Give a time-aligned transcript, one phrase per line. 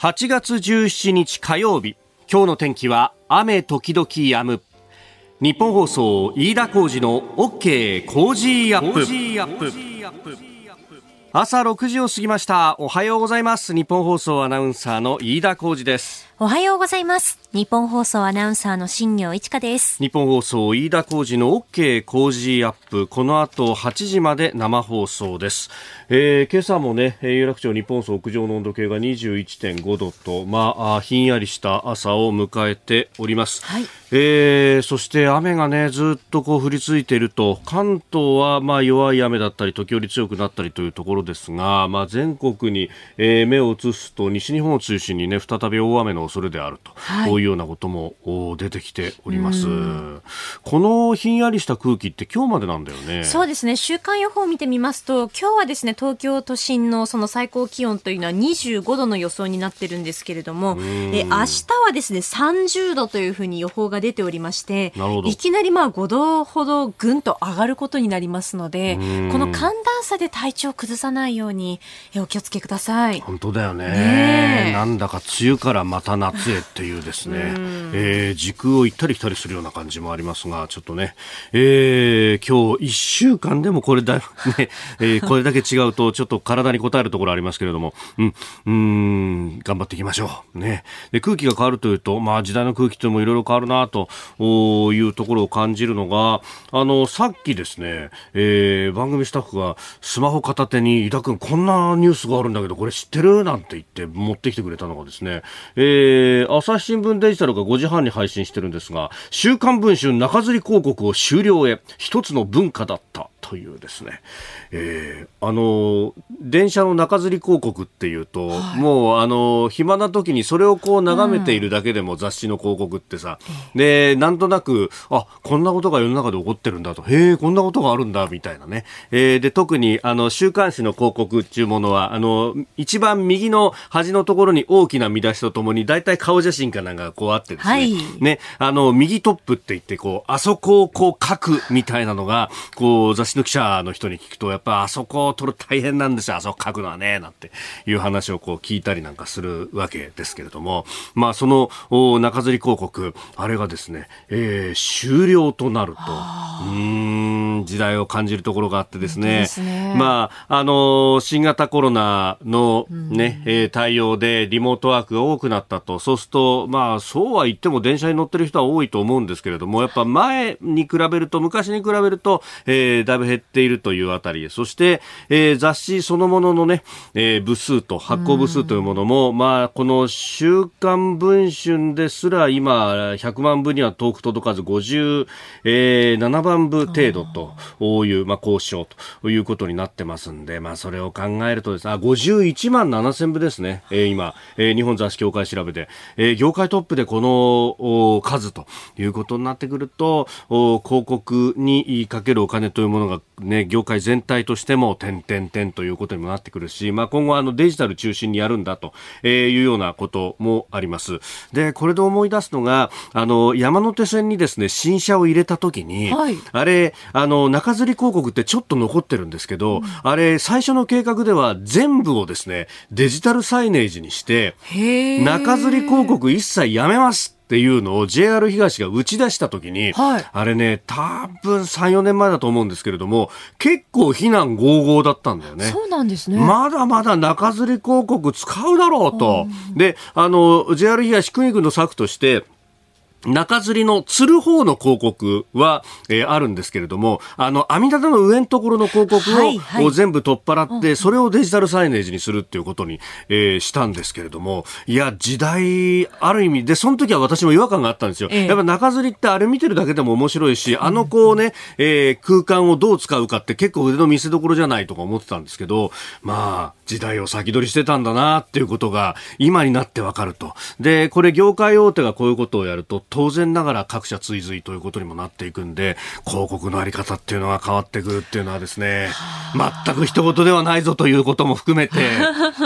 [0.00, 1.94] 8月17日火曜日。
[2.26, 4.62] 今日の天気は雨時々止む。
[5.42, 9.04] ニッポン放送飯田浩司の OK Cozy Up。
[11.32, 12.76] 朝6時を過ぎました。
[12.78, 13.74] おはようございます。
[13.74, 16.29] ニッポン放送アナウンサーの飯田浩司です。
[16.42, 17.38] おはようございます。
[17.52, 19.98] ニッポン放送アナウンサーの新行市佳です。
[19.98, 23.06] ニッポン放送飯田浩司の OK Cozy Up。
[23.06, 25.70] この後8時まで生放送です、
[26.08, 48.14] えー、今朝もね有楽町日本放送屋上の温度計が21.5度とまあひんやりした朝を迎えております、はい、えー、そして雨がねずっとこう降り続いていると関東はまあ弱い雨だったり時折強くなったりというところですがまあ全国に、えー、目を移すと西日本を中心にね再び大雨の恐れであると、はい、こういうようなことも
[48.56, 49.66] 出てきております。
[50.62, 53.24] このひんやりした空気って今日までなんだよね。
[53.24, 53.74] そうですね。
[53.76, 64.92] 週間予報を見てみますと、今日はですね、東京都心のその最高気温というのは25度の予想になってるんですけれども、え明日はですね、30度というふうに予報が出ておりまして、
[65.24, 68.96] いきなりまあ5度ほどぐんと上がることになりますので、
[69.32, 71.80] この寒暖差で体調を崩さないように
[72.16, 73.20] お気をつけください。
[73.20, 73.88] 本当だよね。
[73.88, 77.54] ねなんだか梅雨からまた夏へっていうですね、
[77.92, 81.14] えー、時空を行ったり来たりするような感じもありますが、ちょっとね、
[81.52, 84.16] えー、今日1週間でもこれだ、
[84.58, 84.68] ね、
[85.00, 88.34] えー、これだけ違うと、ちょっと体に応えるところありますけれども、うん、
[88.66, 90.58] うん、頑張っていきましょう。
[90.58, 90.84] ね。
[91.10, 94.08] で、空気が変わるというと、まあ時代の空気ともいろいろ変わるなと
[94.92, 103.40] いうところを感じるのが、あの、さっきですね、えー、番組スタッフがスマホ片手に、井田君こんなニュースがあるんだけど、これ知ってる？
[103.44, 105.42] なんて言って持ってきてくれたのがですね、
[105.76, 106.09] えー、
[106.48, 113.30] 朝日新聞デジタルが5時半に配信してるんですが、週刊文春中吊り広告を終了へ、一つの文化だった。
[113.40, 114.20] というですね、
[114.70, 123.38] えー、あの電車の中吊り広告っていうと、はい、もうあの暇な時にそれをこう眺めているだけでも雑誌の広告ってさ、
[123.74, 127.02] うん、でなんとなくあこんなことが世の中で起こってるんだと。
[127.02, 137.72] へえこんなことがあるんだみたいなね、えー、で特にあの週刊誌の広告っていうものはあの一番右の端のところに大きな見出しとともに大体顔写真かなんかこうあってですね。
[137.72, 147.50] はい、ねあの右トップって言ってこうあそこをこう書くみたいなのがこう雑誌の記者の人に聞くと、やっぱあそこを取る大変なんですよ、あそこ書くのはね、なんて
[147.86, 151.70] いう話をこう聞いたりなんかするわけですけれども、まあその
[152.18, 156.00] 中吊り広告、あれがですね、えー、終了となると、
[156.66, 159.94] うん、時代を感じるところがあってですね、すね。
[159.96, 176.82] まあ、あの、新型コロナのね、えー、対応でリモートワークが多くなったと、そうすると、まあそうは言っても電車に乗ってる人は多いと思うんですけれども、やっぱ前に比べると、昔に比べると、えー、だいぶ減っているというあたりそして、えー、雑誌そのもののね、
[177.14, 185.26] えー、部数と発行部数というものも、まあ、この週刊文春ですら今、100万部には遠く届かず57、
[185.64, 188.86] えー、万部程度という、まあ、交渉
[189.22, 191.86] ということになってますんで、まあ、それを考えるとです。
[191.86, 198.66] ね、あ、51万7000部ですね、えー、今、えー、日本雑誌協会調べて、えー、業界トップでこの数と
[198.96, 203.09] いうことになってくると、広告にかけるお金というものが
[203.40, 208.92] ね、業界全体としても点々点ということにもなってくるし、まあ、今後あのデジタル中心にやるんだと
[209.26, 211.20] いうようなこともあります。
[211.52, 224.54] で、これで思い出すのが、あの、山手線にですね、新車を入れた時に、はい、あれ、あの、中吊り広告ってちょっと残ってるんですけど、うん、あれ、最初の計画では全部をですね、デジタルサイネージにして、
[225.24, 230.94] 中吊り広告一切やめますっていうのを JR 東が打ち出した時に、はい、あれね、多
[231.42, 233.28] 分3、4年前だと思うんですけれども、
[233.58, 235.64] 結構非難合々だったんだよね。
[235.64, 236.38] そうなんですね。
[236.38, 239.48] まだまだ中吊り広告使うだろうと。
[239.74, 242.44] で、あの、JR 東区議の策として、
[243.26, 258.28] 中吊りの釣る方の広告は、えー、あるんですけれども、あの、網立ての上のところの広告をはいはい、全部取っ払って、それをデジタルサイネージにするっていうことに、えー、したんですけれども、いや、時代、ある意味で、その時は私も違和感があったんですよ。
[258.32, 265.92] ええ、やっぱ中吊りってあれ見てるだけでも面白いし、あのこうね、えー、空間をどう使うかって結構腕の見せ所じゃないとか思ってたんですけど、
[266.22, 270.54] まあ、時代を先取りしてたんだなっていうことが、今になってわかると。
[270.80, 275.96] で、これ業界大手がこういうことをやると、当然ながら各社追随ということにもなっていくんで、
[276.26, 279.10] 広告のあり方っていうのが変わってくるっていうのはですね、
[279.84, 282.00] 全く一言ではないぞということも含めて、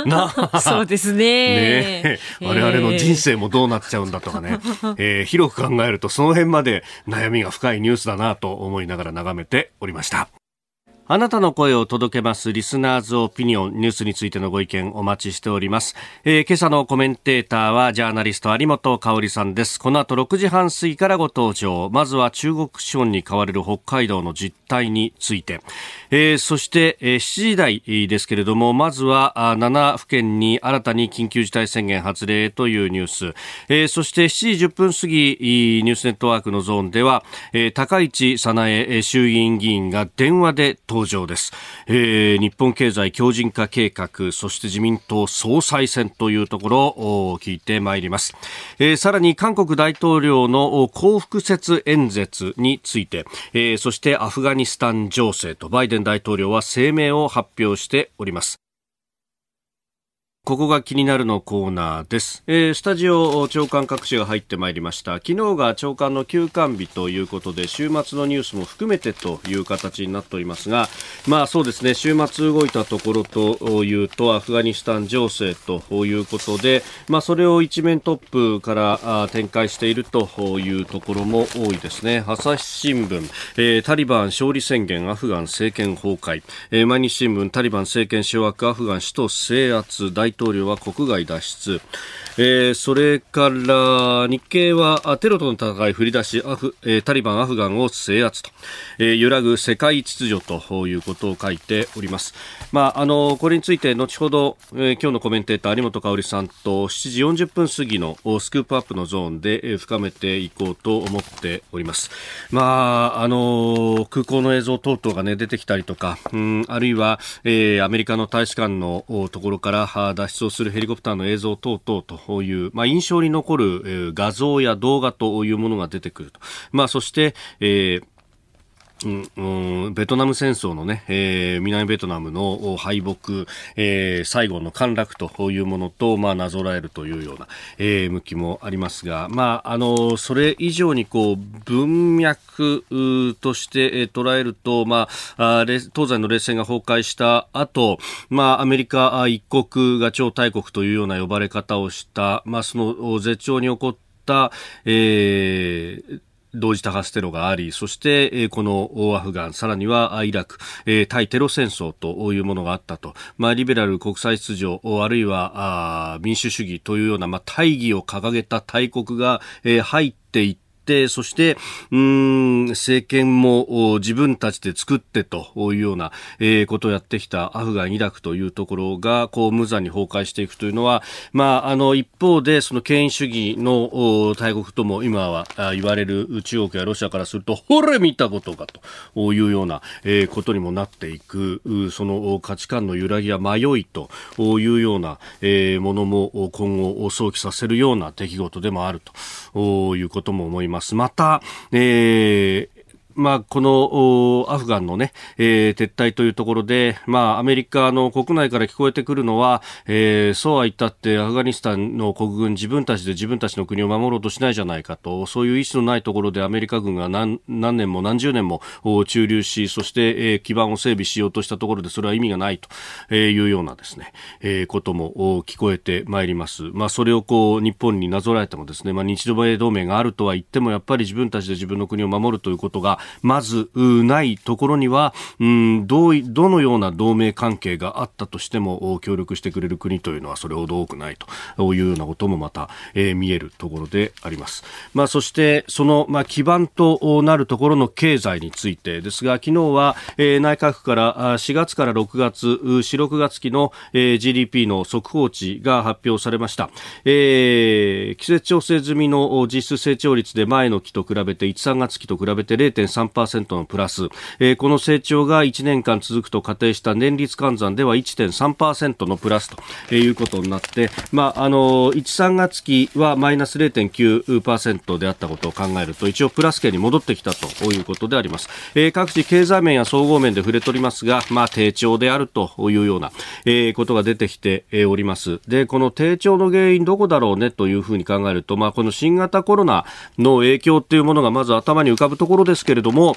[0.07, 2.03] なそうですね。
[2.03, 4.59] ね我々の人生もどうなっちゃうんだとかね、
[4.97, 10.29] えー、広く考えるとその辺まで悩みが深いニュースだなと思いながら眺めておりました。
[11.07, 15.95] あなたの声を届けますリスナーズオピニオンニュースについてのご意見お待ちしております。
[16.25, 19.79] えー、今朝のコメンテーターはジャーナリスト有本香里さんです。
[19.79, 21.91] この後6時半過ぎからご登場。
[21.93, 25.61] まずは中国資本に変われる北海道の実態について。
[26.11, 33.35] えー、そして、えー、7時台ですけれども、まずは7府県に新たに緊急事態宣言発令というニュース。
[33.69, 35.37] えー、そして7時10分過ぎ、
[35.85, 41.53] ニュースネットワークのゾーンでは、えー、高市早苗衆議院議員が電話で登場です、
[41.89, 48.33] えー、日本経済強靭化計画そして自民党総裁選というところを聞いてまいります、
[48.79, 58.64] えー、さらに韓国大統領の幸福説演説について、えー、そしてアフガニスタン情勢とバイデン大統領は声明を発表しております。
[60.45, 62.43] ここが気になるのコーナーです。
[62.47, 65.15] えー、スタジオ長官各紙が入ってまいりました。
[65.15, 70.91] 昨日が長官の休館日ということで、週末のニュースも含めてという形になっておりますが、
[71.27, 82.23] まあそうですね、週末動いたところというと、アフガニスタン情勢ということで、まあそれを一面トップから展開しているというところも多いですね。
[82.27, 91.81] 朝日新聞、えー、タリバン勝利宣言、アフガン政権崩壊、えー、毎日新聞、タリバン政権掌握、アフガン首都制圧、大統領は国外脱出、
[92.37, 98.51] えー、それから日経はテロとの戦い振り出しアフ、えー、タリバン、アフガンを制圧と、
[98.99, 102.35] えー、揺らぐ世界秩序ということを書いております。
[102.73, 112.11] まあ、あのこれについて後ほど、えー、今日のコメンテーター有本香里さんと7時40分過ぎのスクープアップのゾーンで、えー、深めていこうと思っております。
[112.51, 119.87] まあ、あの空港の映像等々が、ね、出てきたりとか、うん、あるいは、えー、アメリカの大使館のところから
[120.25, 126.41] 脱出をするヘリコプターの映像等々という、まあ、印象に残るえ画像や動画というものが出てくると。
[126.73, 128.05] まあ、そして、えー
[129.05, 133.47] うん、ベトナム戦争のね、えー、南ベトナムの敗北、
[133.77, 137.49] えー、最後の陥落というものと、まあ、なぞらえるというような、
[137.79, 147.99] えー、向きもありますが、まあ、あの、それ以上にこう、文脈として、えー、捉えると、まあ、東西の冷戦が崩壊した後、
[148.31, 154.51] まあ、アメリカ一国が超大国というような呼ばれ方をした、まあ、その絶頂に起こった、
[154.87, 156.21] えー、
[156.55, 163.15] 同時多発テロがあり、そしてえ、このアフガン、さらにはイラクえ、対テロ戦争というものがあったと。
[163.37, 170.64] まあ、リベラル国際秩序、あるいは民主主義というような、まあ、大義を掲げた大国がえ入っていって、
[171.09, 171.57] そして、
[171.91, 181.03] うん、政権も自分たちで作ってというような、えー、ことをやってきたアフガン、イラクというところが、こう、無残に崩壊していくというのは、
[181.33, 188.67] まあ、あの、一方で、その権威主義の大国とも今は言われる中国やロシアからすると、ほれ見たことか
[189.15, 194.11] というような、えー、ことにもなっていく、その価値観の揺らぎや迷いと
[194.41, 199.01] いうような、えー、ものも今後想起させるような出来事でもある
[199.53, 200.74] ということも思います。
[200.75, 200.95] ます。
[200.95, 201.41] また、
[201.73, 202.74] えー、
[203.15, 218.61] まあ、このアフガンのね、えー、撤退というところで、まあ、アメリカの国内から聞こえてくるのは、えー、そうは言ったってアフガニスタンの国軍自分たちで自分たちの国を守ろうとしないじゃないかと、そういう意思のないところでアメリカ軍が何何年も何十年も
[219.07, 222.59] 駐留し、そして、えー、基盤を整備しようとしたところでそれは意味がない
[223.09, 226.65] というようなですね、えー、ことも聞こえてまいります。
[226.73, 241.17] まあ、それをこう、日本になぞらえてもですね、まあ、日米同盟があるとは言っても、やっぱり自分たちで自分の国を守るということが、まずないところには、うん、どうどのような同盟関係があったとしても協力してくれる国というのはそれほど多くない
[241.57, 244.65] というようなこともまた、えー、見えるところであります。
[244.93, 256.71] まあ、そしてその、まあ、基盤となるところの経済についてですが昨日は、えー、内閣府から4月から6月4、6月期の、えー、GDP の速報値が発表されました。
[257.05, 264.09] えー、季節調整済みの実質成長率で前の期と比べて1、3月期と比べて0.3% 0.3%のプラス、
[264.39, 269.51] えー、この成長が1年間続くと仮定した年率換算では1.3%のプラス
[269.89, 278.49] ということになって、まあ、あの、1、3月期はマイナス0.9%であったことを考えると、一応プラス圏に戻ってきたということであります。
[278.75, 283.11] えー、各地経済面や総合面で触れておりますが、まあ、低調であるというような、
[283.45, 285.41] えー、ことが出てきております。
[285.49, 289.85] で、この低調の原因どこだろうねというふうに考えると、まあ、この新型コロナ
[290.19, 293.17] の影響っていうものがまず頭に浮かぶところですけれどども、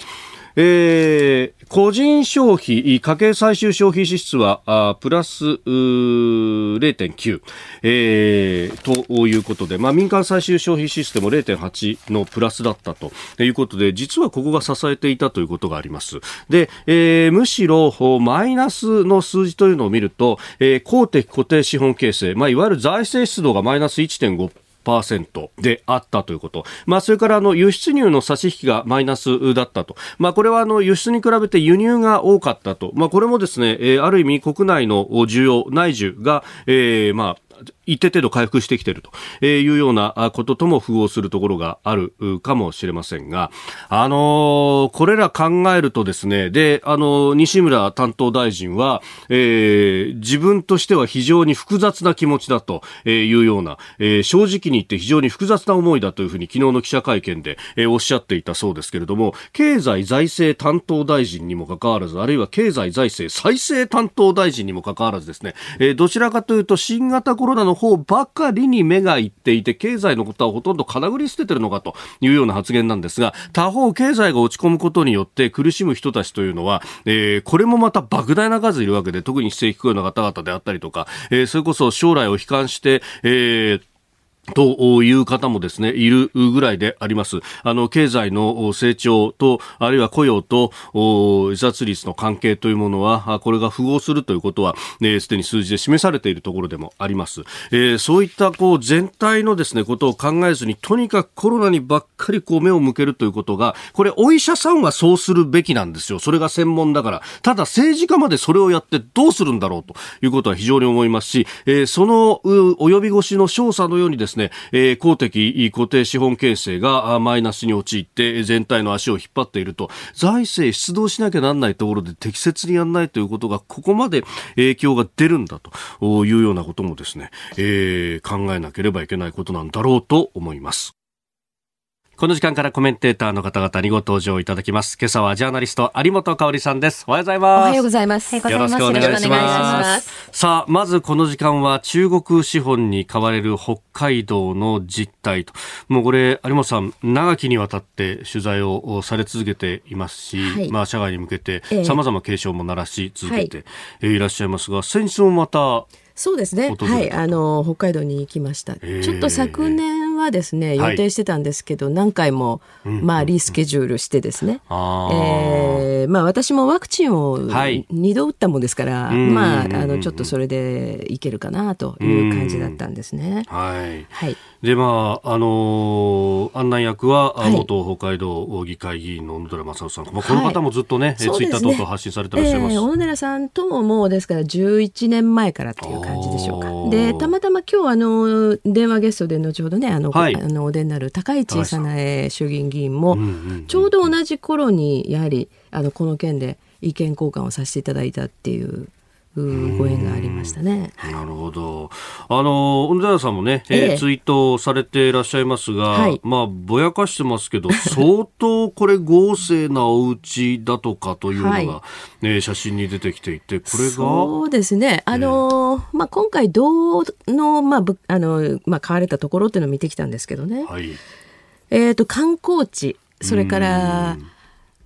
[0.60, 7.42] えー、個人消費、家計最終消費支出は、あプラス0.9、
[7.84, 13.12] えー、ということで、まあ、民間最終消費支出でも0.8のプラスだったと
[13.44, 16.22] いうことで、実はここが支えていたということがあります。
[16.50, 24.50] で、えー、むしろ、マイナスの数字というのを見ると、えー、公的固定資本形成、まあ、いわゆる財政出動がマイナス1.5%、
[25.58, 26.66] であったということ。
[26.86, 29.96] まあ、それからあの輸出入の差し引きがマイナスだったと。
[30.18, 32.92] まあ、これはあの輸出に比べて輸入が多かったと。
[32.96, 37.48] まあ、これもですね、えー、ある意味国内の需要、内需が、えー、まあ、
[37.88, 42.14] 一定程度回復してきているというようなこととも符合するところがある
[42.44, 43.50] かもしれませんが、
[43.90, 83.82] あのー、これら考えるとですね、で、あのー、西村担当大臣は、えー、自分としては非常に複雑な気持ちだというような、えー、正直に言って非常に複雑な思いだというふうに昨日の記者会見で、えー、おっしゃっていたそうですけれども、経済財政担当大臣にもかかわらず、あるいは経済財政再生担当大臣にもかかわらずですね、えー、どちらかというと新型コロナの方ばかりに目がいっていて、経済のことはほとんどかなぐり捨ててるのかというような発言なんですが、他方経済が落ち込むことによって苦しむ人たちというのは、えー、これもまた莫大な数いるわけで、特に非正規雇用の方々であったりとか、えー、それこそ将来を悲観して、えー
[84.54, 87.40] という方もですね、いるぐらいであります。
[87.64, 90.72] あの、経済の成長と、あるいは雇用と、
[91.52, 97.42] 自殺率の関係というものは、これが符合するということは、ね、すでに数字で示されているところでもあります。
[97.72, 106.20] えー、そういった、こう、全体のですね、ことを考えずに、とにかくコロナにばっかりこう、目を向けるということが、これ、お医者さんはそうするべきなんですよ。
[106.20, 107.22] それが専門だから。
[107.42, 114.37] ただ、政治家までそれをやってどうするんだろうということは非常に思いますし、えー、その、及び腰の少佐のようにですね、
[114.72, 124.24] えー、公的固定資本形成がマイナスに陥って全体の足を引っ張っていると財政出動しなきゃなんないところで適切にやらないということがここまで
[124.56, 130.97] 影響が出るんだというようなこともですね、えー、考えなければいけないことなんだろうと思います。
[132.18, 134.98] この時間からコメンテーターの方々にご登場いただきます。
[135.00, 137.06] 今朝はジャーナリスト有本香里さんです。
[137.08, 137.62] おはようございます。
[137.62, 138.36] おはようございます。
[138.36, 140.30] よろしくお願いします。
[140.32, 145.54] さあ、まずこの時間は中国資本に買われる北海道の実態と。
[145.90, 153.64] もうこれ、有本さん、長きにわたって取材をされ続けていますし、はい、まあ、社外に向けて様々警鐘も鳴らし続けて
[154.02, 156.76] いらっしゃいますが、先日もまた、そうですね。
[156.76, 158.74] はい、あの北海道に行きました。
[158.76, 164.62] ちょっと昨年はですね予定してたんですけど、はい、何回もまあリスケジュールしてですね。
[164.70, 164.78] うん、
[165.12, 173.46] えー、まあ私もワクチンを2度打ったもんですから、はい、まああのちょっとそれでいけるかなという感じだったんですね。
[173.48, 174.06] はい。
[174.10, 174.38] はい。
[174.62, 182.74] でまああのー、案内役は、はい、元北海道議会議員の小野寺正夫さん、まあこの方もずっとね、はい、ツイッター等々発信されてらっしゃいます。
[182.74, 186.90] えー、小野寺さんとももうですから11年前からっていう感じでしょうか。
[186.90, 193.18] でたまたま今日あの電話ゲストで後ほどねあの、はい、あのお出になる高市早苗衆議院議員も、
[193.68, 198.88] ちょうど同じ頃にやはりあのこの件で意見交換をさせていただいたっていう
[199.78, 200.92] ご縁がありましたね。
[201.12, 201.92] なるほど。
[202.28, 211.84] あの、小野寺さんもね、えー、ツイートされていらっしゃいますが、はい、まあ、ぼやかしてますけど、 相当これ豪勢なお家だとかというのが、は
[212.24, 213.92] い、ね、写真に出てきていて、これが？
[213.96, 215.04] そうですね。
[215.06, 220.66] あの、まあ、今回、銅の、まあ、あの、まあ、買われたところっていうのを見てきたんですけどね。
[220.68, 220.90] はい、
[221.70, 224.18] えっ、と、観光地、それから、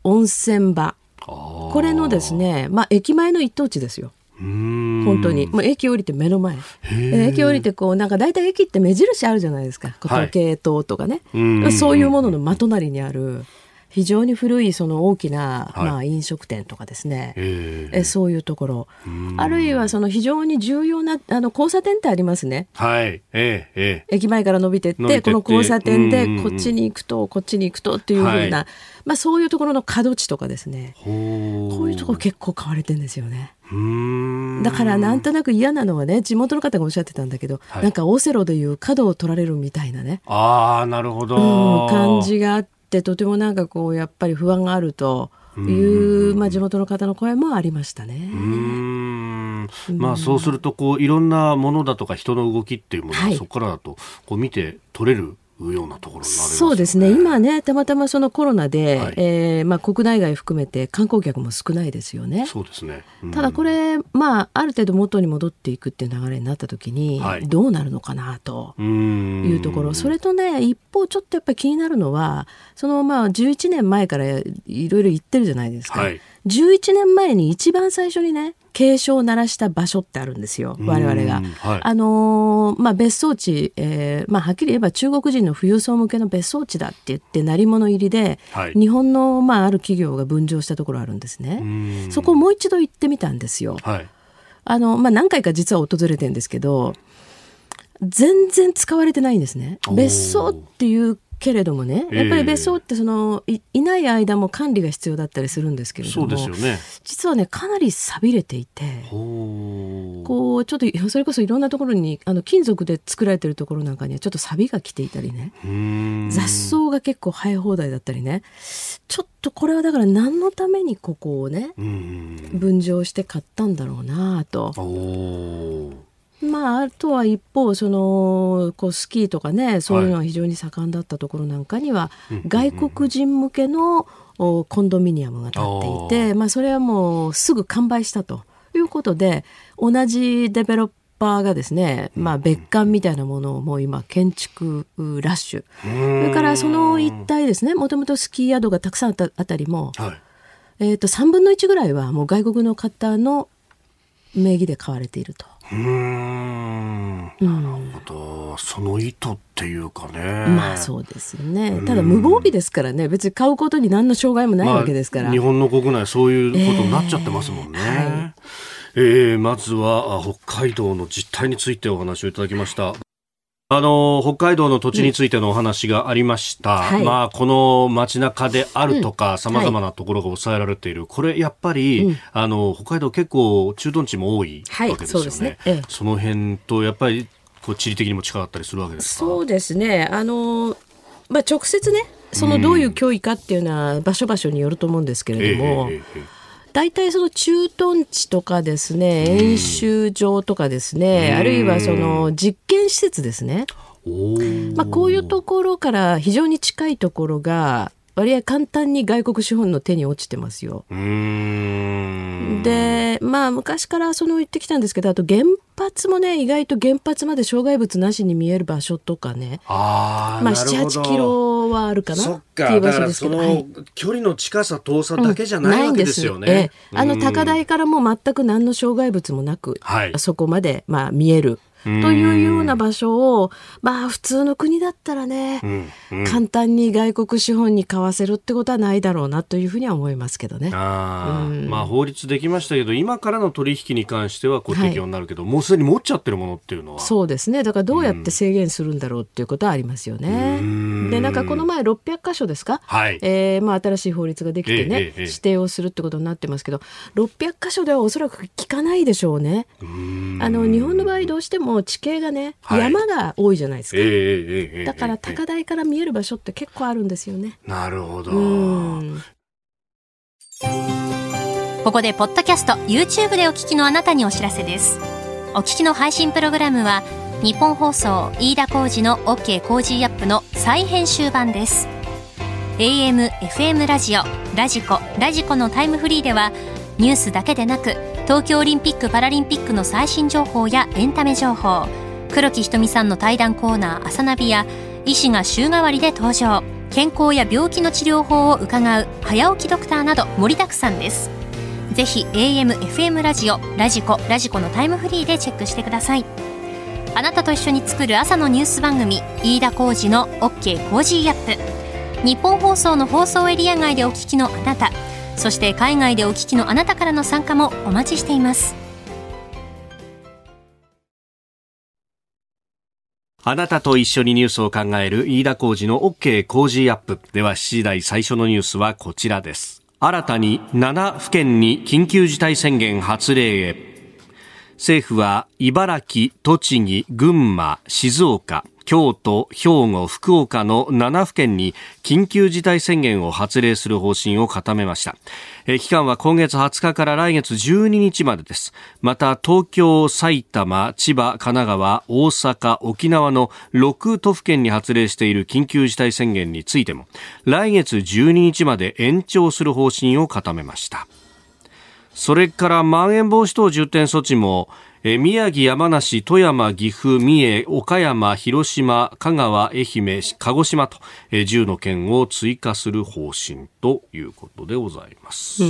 [0.03, 0.95] 温泉場。
[1.21, 4.11] これのですね、まあ、駅前の一等地ですよ。
[4.41, 5.47] 本当に。
[5.47, 6.57] もう駅降りて目の前。
[6.91, 9.95] 駅降りてこうなんか大体駅って目印あるじゃないですか。
[10.01, 13.45] 時計塔とかね、はい、そういうものの真隣にある
[13.91, 18.87] 非常に古いその大きな、まあ、飲食店とかですね、えそういうところ。
[19.35, 23.21] あるいはその非常に重要なあの交差点ってありますね、はい。
[23.33, 28.49] ええ駅前から伸びてってこの交差点でこっちに行くとこっちに行くとっていうふうな、はい、
[29.03, 30.95] まあ、そういうところの角地とかですね。
[31.03, 31.09] こ
[31.83, 33.53] ういうところ結構買われてるんですよね。
[34.63, 40.21] だからなんとなく嫌なのはね地元の方がおっしゃってたんだけど、はい、なんかオセロでいう角を取られるみたいなね。
[40.25, 48.29] あなるほど、うん、感じがあってとてもなんかこうやっぱり不安があるという、まあ、地元の方の声もありましたね。
[49.97, 57.11] まあ、そうするとこういろんなものだとか人の動きっていうものは、そこからだとこう見て取れるいうようなところになね、そうですね。
[57.11, 62.45] 今ねたまたまそのコロナで、はい、えー、まあ、国内外含めて観光客も少ないですよね。
[62.45, 69.93] そうですね、うん、ただこれ、まあ、ある程度元に戻っていくっていう流れになった時に、はい、どうなるのかなというところ。
[69.93, 74.43] それとね一方ちょっとやっぱり気になるのはそのまあ11年前からい
[74.89, 76.01] ろいろ言ってるじゃないですか。
[76.01, 81.41] はい11年前に一番最初にね警鐘を鳴らした場所ってあるんですよ我々が。
[81.59, 92.09] はい、あのー、まあ、別荘地、えーまあ、はっきり言えば中国人の富裕層向けの別荘地だって言って鳴り物入りで、はい、日本の、まあ、ある企業が分譲したところあるんですね。
[92.11, 93.77] そこをもう一度行ってみたんですよ。
[93.83, 94.07] はい、
[94.63, 96.93] あのまあ、何回か実は訪れてるんですけど
[98.01, 99.79] 全然使われてないんですね。
[99.93, 115.51] 別荘っていうけれどもねやっぱり別荘ってそのいいない間も管理が必要だったりするんですけれども、ね、実はねかなり錆びれていてこうちょっとそれこそいろんなところにあの金属で作られてるところなんかにはちょっと錆びが来ていたりね。
[116.29, 118.43] 雑草が結構生え放題だったりね。
[119.07, 124.73] ちょっとこれはだから何のためにここをね分譲して買ったんだろうなと。
[126.41, 134.07] まあ、あとは一方そのこうスキーとかねそういうのは非常に盛んだったところなんかには、はい、外国人向けの
[134.37, 138.43] コンドミニアムが建っていて、まあ、それはもうすぐ完売したと
[138.73, 139.45] いうことで
[139.77, 145.63] 同じデベロッパーがですね、まあ、別館みたいなものをもう今建築ラッシュ。
[145.83, 150.21] それからその一帯ですねもともとスキー宿がたくさんあったあたりも、はい、
[150.79, 153.47] えー、と3分の1ぐらいはもう外国の方の
[154.35, 155.45] 名義で買われていると。
[155.71, 157.31] うん。
[157.39, 160.45] なるほど、その意図っていうかね。
[160.47, 161.81] まあそうですよね。
[161.85, 163.07] ただ無防備ですからね。
[163.07, 168.33] 別に買うことに何の障害もないわけですから、まあ、日本の国内そういうことになっちゃってますもんね、えーはい。
[168.95, 172.93] えー、まずは北海道の実態についてお話をいただきました
[173.73, 176.79] あの北海道の土地についてのお話がありました、うん。
[176.79, 185.57] はい、まあ、この街中であるとか、さまざまなところが抑えられている、これ、やっぱり、うん、あの北海道、結構、駐屯地も多いわけですよね、はいそね。
[185.65, 187.29] ええ、その辺とやっぱり
[187.61, 190.05] こう地理的にも近かったりするわけですそうですね。
[190.11, 190.75] あの、
[191.29, 195.87] まあ、直接ね、そのどういう脅威かっていうのは、場所場所によると思うんですけれども。
[195.89, 196.01] え
[196.73, 203.65] 大体その駐屯地とかですね、演習場とかですね、あるいはその実験施設ですね。
[204.75, 210.85] まあ、こういうところから非常に近いところが割合簡単に外国資本の手に落ちてますよ。
[212.63, 215.43] でまあ昔からその言ってきたんですけどあと原
[215.77, 219.59] 発もね意外と原発まで障害物なしに見える場所とかね。
[219.65, 226.71] あまあ78キロはあるかなっていう場所ですけど、はい、距離の近さ遠さだけじゃないわけですよね。
[226.91, 231.59] うん、あの高台からも全く何の障害物もなく、はい、そこまでまあ見える。
[231.83, 240.71] というような場所を、まあ普通の国だったらね、うんうん、簡単に外国資本に買わせるってことはないだろうなというふうには思いますけどね。
[240.73, 246.99] あうん、まあ法律できましたけど、今からの取引に関してはこう適用になるけど、はい、もうすでに持っちゃってるものっていうのは。
[246.99, 247.63] そうですね。
[247.63, 250.59] だからどうやって制限するんだろうっていうことはありますよね。
[251.09, 256.81] で、なんかこの前600箇所ですか、はい、えー、まあ新しい法律ができてね、えええ、指定をするってことになってますけど、
[257.15, 259.67] 600箇所ではおそらく効かないでしょうね。
[260.39, 267.57] あの日本の場合どうしても地形がね、はい、山が多いじゃないですか、えー、だから高台から見える場所って結構あるんですよね。
[267.65, 268.31] なるほど。
[271.83, 274.99] ここでポッドキャスト YouTube でお聞きのあなたにお知らせです。
[275.53, 277.01] お聞きの配信プログラムは
[277.41, 281.87] ニッポン放送飯田浩二の OK コージーアップの再編集版です。
[282.77, 284.21] AM、FM ラジオ、
[284.55, 286.51] ラジコ、ラジコのタイムフリーでは
[286.97, 291.87] ニュースだけでなく東京オリンピック・パラリンピックの最新情報やエンタメ情報
[292.31, 294.65] 黒木瞳さんの対談コーナー「朝ナビ」や
[295.05, 296.63] 医師が週替わりで登場。
[296.91, 301.29] 健康や病気の治療法を伺う早起きドクターなど盛りだくさんです。
[301.93, 306.25] ぜひ AM、FM ラジオ、ラジコ、ラジコのタイムフリーでチェックしてください。
[307.15, 312.27] あなたと一緒に作る朝のニュース番組飯田浩二の OK コージーアップ。
[312.27, 314.91] ニッポン放送の放送エリア外でお聞きのあなた
[315.41, 318.75] そして海外でお聞きのあなたからの参加もお待ちしています。
[323.43, 327.19] あなたと一緒にニュースを考える飯田浩二の OK 工事アップ。
[327.33, 329.81] では7時台最初のニュースはこちらです。
[329.99, 333.75] 新たに7府県に緊急事態宣言発令へ。
[334.73, 341.73] 政府は茨城、栃木、群馬、静岡、京都、兵庫、福岡の7府県に
[342.03, 345.15] 緊急事態宣言を発令する方針を固めました。
[345.65, 348.73] 期間は今月20日から来月12日までです。
[348.99, 357.07] また東京、埼玉、千葉、神奈川、大阪、沖縄の6都府県に発令している緊急事態宣言についても
[357.45, 361.07] 来月12日まで延長する方針を固めました。
[362.13, 364.69] それからまん延防止等重点措置も
[365.03, 370.99] え宮城、山梨、富山、岐阜、三重、岡山、広島、香川、愛媛、鹿児島と、
[371.31, 375.63] え10の県を追加する方針ということでございます。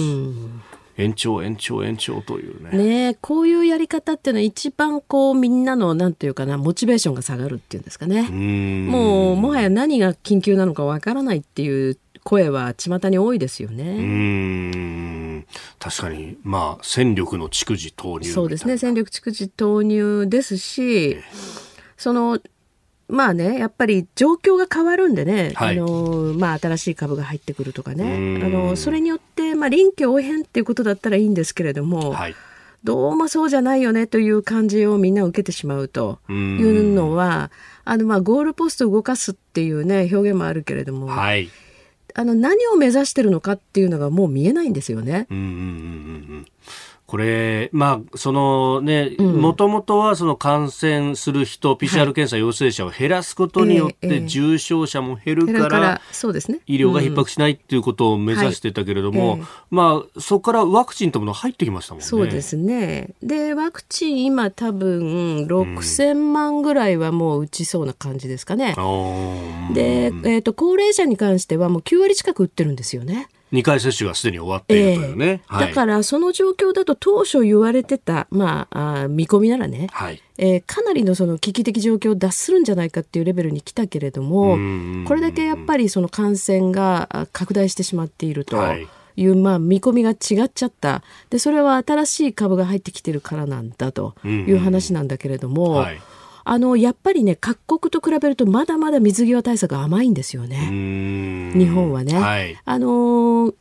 [0.98, 2.78] 延長延長延長というね。
[3.12, 8.24] ねこういうやり方っていうのは一番こうみんなのなんていうかなモチベーションが下がるっていうんですかね。
[8.24, 15.21] もうもはや何が緊急なのかわからないっていう声は巷に多いですよね。
[15.80, 21.18] 確かに、まあ、戦力の蓄次投入そうですね、戦力蓄次投入ですし、
[21.98, 22.40] その、
[23.08, 32.36] まあね、やっぱり状況が変わるんでね、はい、あのまあ、新しい株が入ってくるとかね、あのそれによって、まあ、臨機応変っていうことだったらいいんですけれども、はい、
[32.84, 37.52] どうもそうじゃないよねという感じをみんな受けてしまうというのは、
[37.84, 41.50] あのまあゴールポストを動かすっていうね表現もあるけれども、はい
[42.16, 45.28] あの何を目指してるのかっていうのがもう見えないんですよね。
[45.30, 45.58] うんうんうんう
[46.40, 46.46] ん
[47.12, 56.62] これ、まあ、そのね、もともとはその感染する人、PCR 検査陽性者を減らすことによって、重症者も減るから、そうですね。
[56.68, 62.06] 医療が逼迫しないっていうことを目指してたけれども、まあ、そこからワクチンともの入ってきましたもんね。
[62.06, 63.10] そうですね。
[63.22, 68.74] で、ワクチン今多分6000万ぐらいはもう打ちそうな感じですかね。
[69.74, 73.28] で、えっ、ー、と、高齢者に関してはもう9割近く打ってるんですよね。
[73.52, 84.58] 2回接種がすでに終わっているというね、えーはい、だからその状況だと当初言われてた、まあ、あ見込みならね、はい、えー、かなりのその危機的状況を脱するんじゃないかっていうレベルに来たけれども
[85.06, 88.58] これだけやっぱりその感染が拡大してしまっていると。
[88.58, 88.88] はい。
[89.18, 91.04] いう、まあ、見込みが違っちゃった。
[91.30, 96.02] でそれは新しい株が入ってきてるからなんだという話なんだけれども、はい、
[96.44, 100.70] あのやっぱりね各国と比べるとまだまだ水際対策甘いんですよね
[101.54, 102.20] 日本はね。
[102.20, 103.54] はい、あの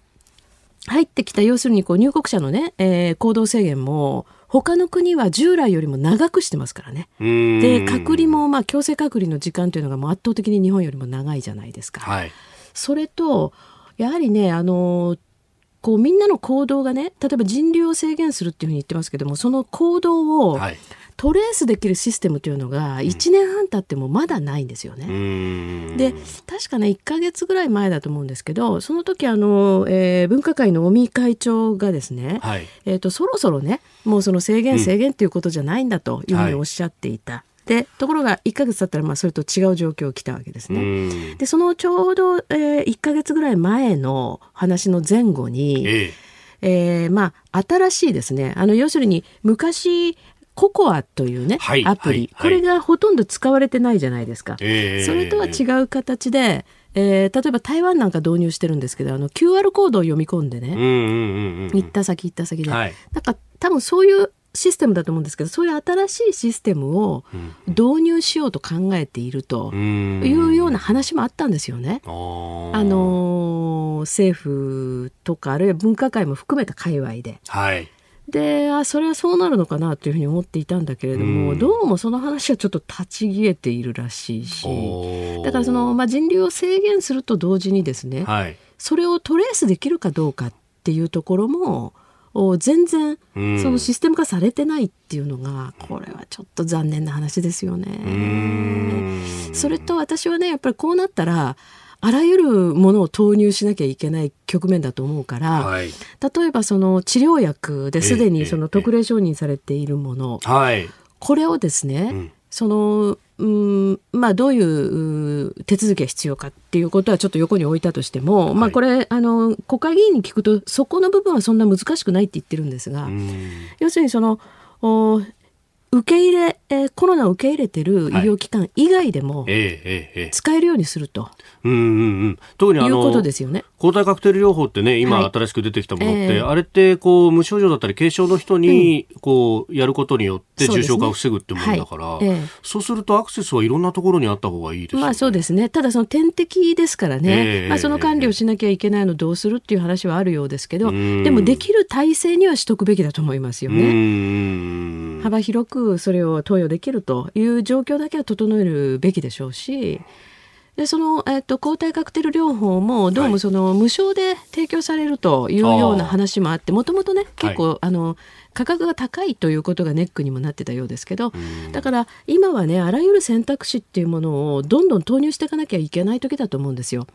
[0.87, 7.09] 入ってきた要するにこう入国者のね、えー、行動制限も他の国は従来よりも長くしてますからね。
[7.21, 12.01] で隔離もまあ強制隔離の時間というのがもう圧倒的に日本よりも長いじゃないですか。
[12.01, 12.33] はい、
[12.75, 13.53] それと
[13.97, 15.16] やはりねあの
[15.83, 20.79] こうみんなの行動がね例えば人流を制限するっていうふうに言ってますけどもその行動を、はい
[21.20, 25.04] トレースできるシステムというのが1年半経ってもまだないんですよね。
[25.06, 26.14] うん、で
[26.46, 37.33] 確かね1か月ぐらい前だと思うんですけどその時あの、えー、分科会の尾身会長がですね、はい、えーと、そろそろねもうその制限制限っていうことじゃないんだというふうにおっしゃっていた。
[37.35, 41.37] はいでところが1か月経ったらまあそれと違う状況が来たわけですね。
[41.37, 46.12] でそのちょうど、えー、1か月ぐらい前の話の前後に、え
[46.62, 50.16] ええー、まあ新しいですねあの要するに昔
[50.61, 54.59] ココアというね、はい、アプリ、はい、これがほとんど使われてないじゃないですか。
[54.59, 67.25] それとは違う形で、えー、例えば台湾なんか導入してるんですけどあの QR コードを読み込んでね、行った先行った先で、はい、なんか多分そういうシステムだと思うんですけどそういう新しいシステムを
[67.68, 72.03] 導入しようと考えているというような話もあったんですよね。
[72.05, 72.11] あ
[72.85, 77.40] の政府とかあるいは分科会も含めた界隈で。
[77.49, 77.88] はい
[78.31, 84.66] であそれはそうなるのかなというふうに思っていたんだけれども、うん、どうもその話はちょっと立ち消えているらしいし
[85.45, 91.93] だからその、まあ、人流を制限すると同時にですね、はい、それをトレースできるかどうかっていうところも
[92.59, 99.21] 全然そのシステム化されてないっていうのがこれはちょっと残念な話ですよね。
[99.53, 101.57] それと私はねやっぱりこうなったら
[102.02, 110.40] あらゆるものを投入しなきゃいけない局面だと思うから、はい、例えばその治療薬ですでにその特例承認されているもの、
[111.18, 113.46] これをですね、うん、そのう
[113.94, 123.08] んまあ、どういう手続きが必要かっていうことはちょっと横に置いたとしても、はい、まあ、これあの国会議員に聞くとそこの部分はそんな難しくないって言ってるんですが
[123.78, 124.38] 要するにその
[125.92, 129.46] 受け入れ、えー、コロナを受け入れてる医療機関以外でも
[130.31, 131.31] 使えるようにすると。
[131.64, 136.43] うんうんうん、特にあのいうことですよね抗体カクテル療法ってね今新しく出てきたものって、はいえ。
[136.43, 142.38] ー、あれってこう無症状だったり軽症の人にこうやることによって重症化を防ぐってものだからそう、ねはい。
[142.40, 145.71] えー、そうするとアクセスはいろんなところにあった方がいいです、ね、まあそうですね。
[145.71, 155.23] ただその点滴ですからね、えー、まあ、その管理をしなきゃいけないのどうするっていう話はあるようですけどでもできる体制にはしとくべきだと思いますよね。
[155.23, 160.03] 幅広くそれを投与できるという状況だけは整えるべきでしょうし、
[160.81, 168.16] でその、えっと、抗体カクテル療法もどうもその、無償で提供されるというような話もあってもともとね結構、はい、あの
[168.55, 171.35] 価格が高いということがネックにもなってたようですけど
[171.73, 177.07] だから今はねあらゆる選択肢っていうものをどんどん投入していかなきゃいけない時だと思うんですよ。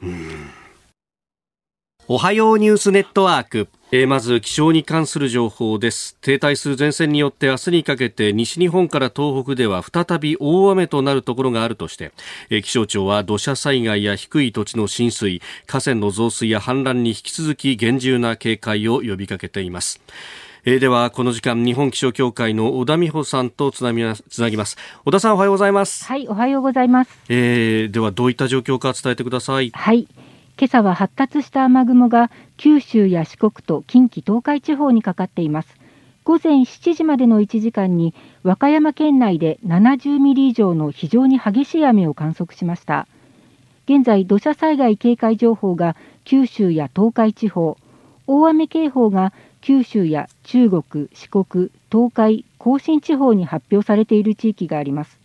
[2.08, 3.68] おはようニュースネットワーク。
[3.98, 6.18] えー、まず気象に関する情報です。
[6.20, 12.12] 停滞する前線によって明日にかけて西日本から東北では再び大雨となるところがあるとして、
[12.50, 20.02] えー、気象庁は土砂災害や低い土地の浸水、河川の増水や氾濫に引き続き厳重な警戒を呼びかけています。
[20.66, 24.04] えー、ではこの時間日本気象協会の小田美穂さんとつなぎ
[24.58, 24.76] ます。
[25.06, 26.04] 小田さんおはようございます。
[26.04, 29.72] はいおはようございます、えー、ではどういった状況か伝えてください。
[29.74, 30.06] はい
[30.58, 35.78] 今朝は発達した雨雲が九州や四国と近畿東海地方にかかっています。
[36.24, 43.06] 午前7時までの1時間に和歌山県内で70ミリ以上の非常に激しい雨を観測しました。
[43.86, 47.78] 現在土砂災害警戒情報が九州や東海地方
[48.26, 55.20] 大雨警報が九州や中国四国東海甲信地方に発表されている地域があります。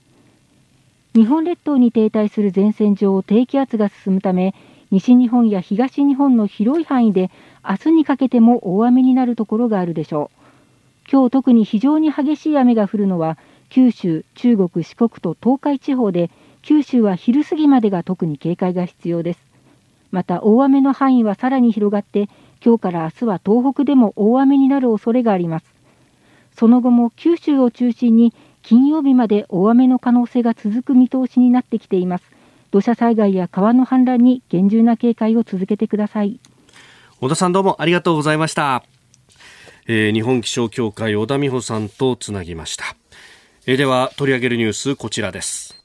[1.15, 4.55] 日本列島に停滞する前線上を低気圧が進むため
[4.91, 7.31] 西日本や東日本の広い範囲で
[7.69, 10.41] 明日にかけても大雨になるところがあるでしょう。
[11.11, 16.31] 今日特に非常に激しい雨が降るのは九州、中国、四国と東海地方で
[16.63, 19.41] 九州は昼過ぎまでが特に警戒が必要です。
[20.11, 22.29] また大雨の範囲はさらに広がって
[22.65, 25.67] 今日から明日は東北でも大雨になる恐れがあります。
[26.53, 32.25] その後も九州を中心に金曜日まで大雨の可能性が続く見通しになってきています。
[32.71, 36.41] 土砂災害や川の氾濫に厳重な警戒を続けてください。
[37.21, 38.83] 小田さんどうもありがとうございました、
[39.87, 42.97] えー、日本気象協会小田美穂さんとつなぎました、
[43.67, 45.85] えー、では取り上げるニュースこちらです。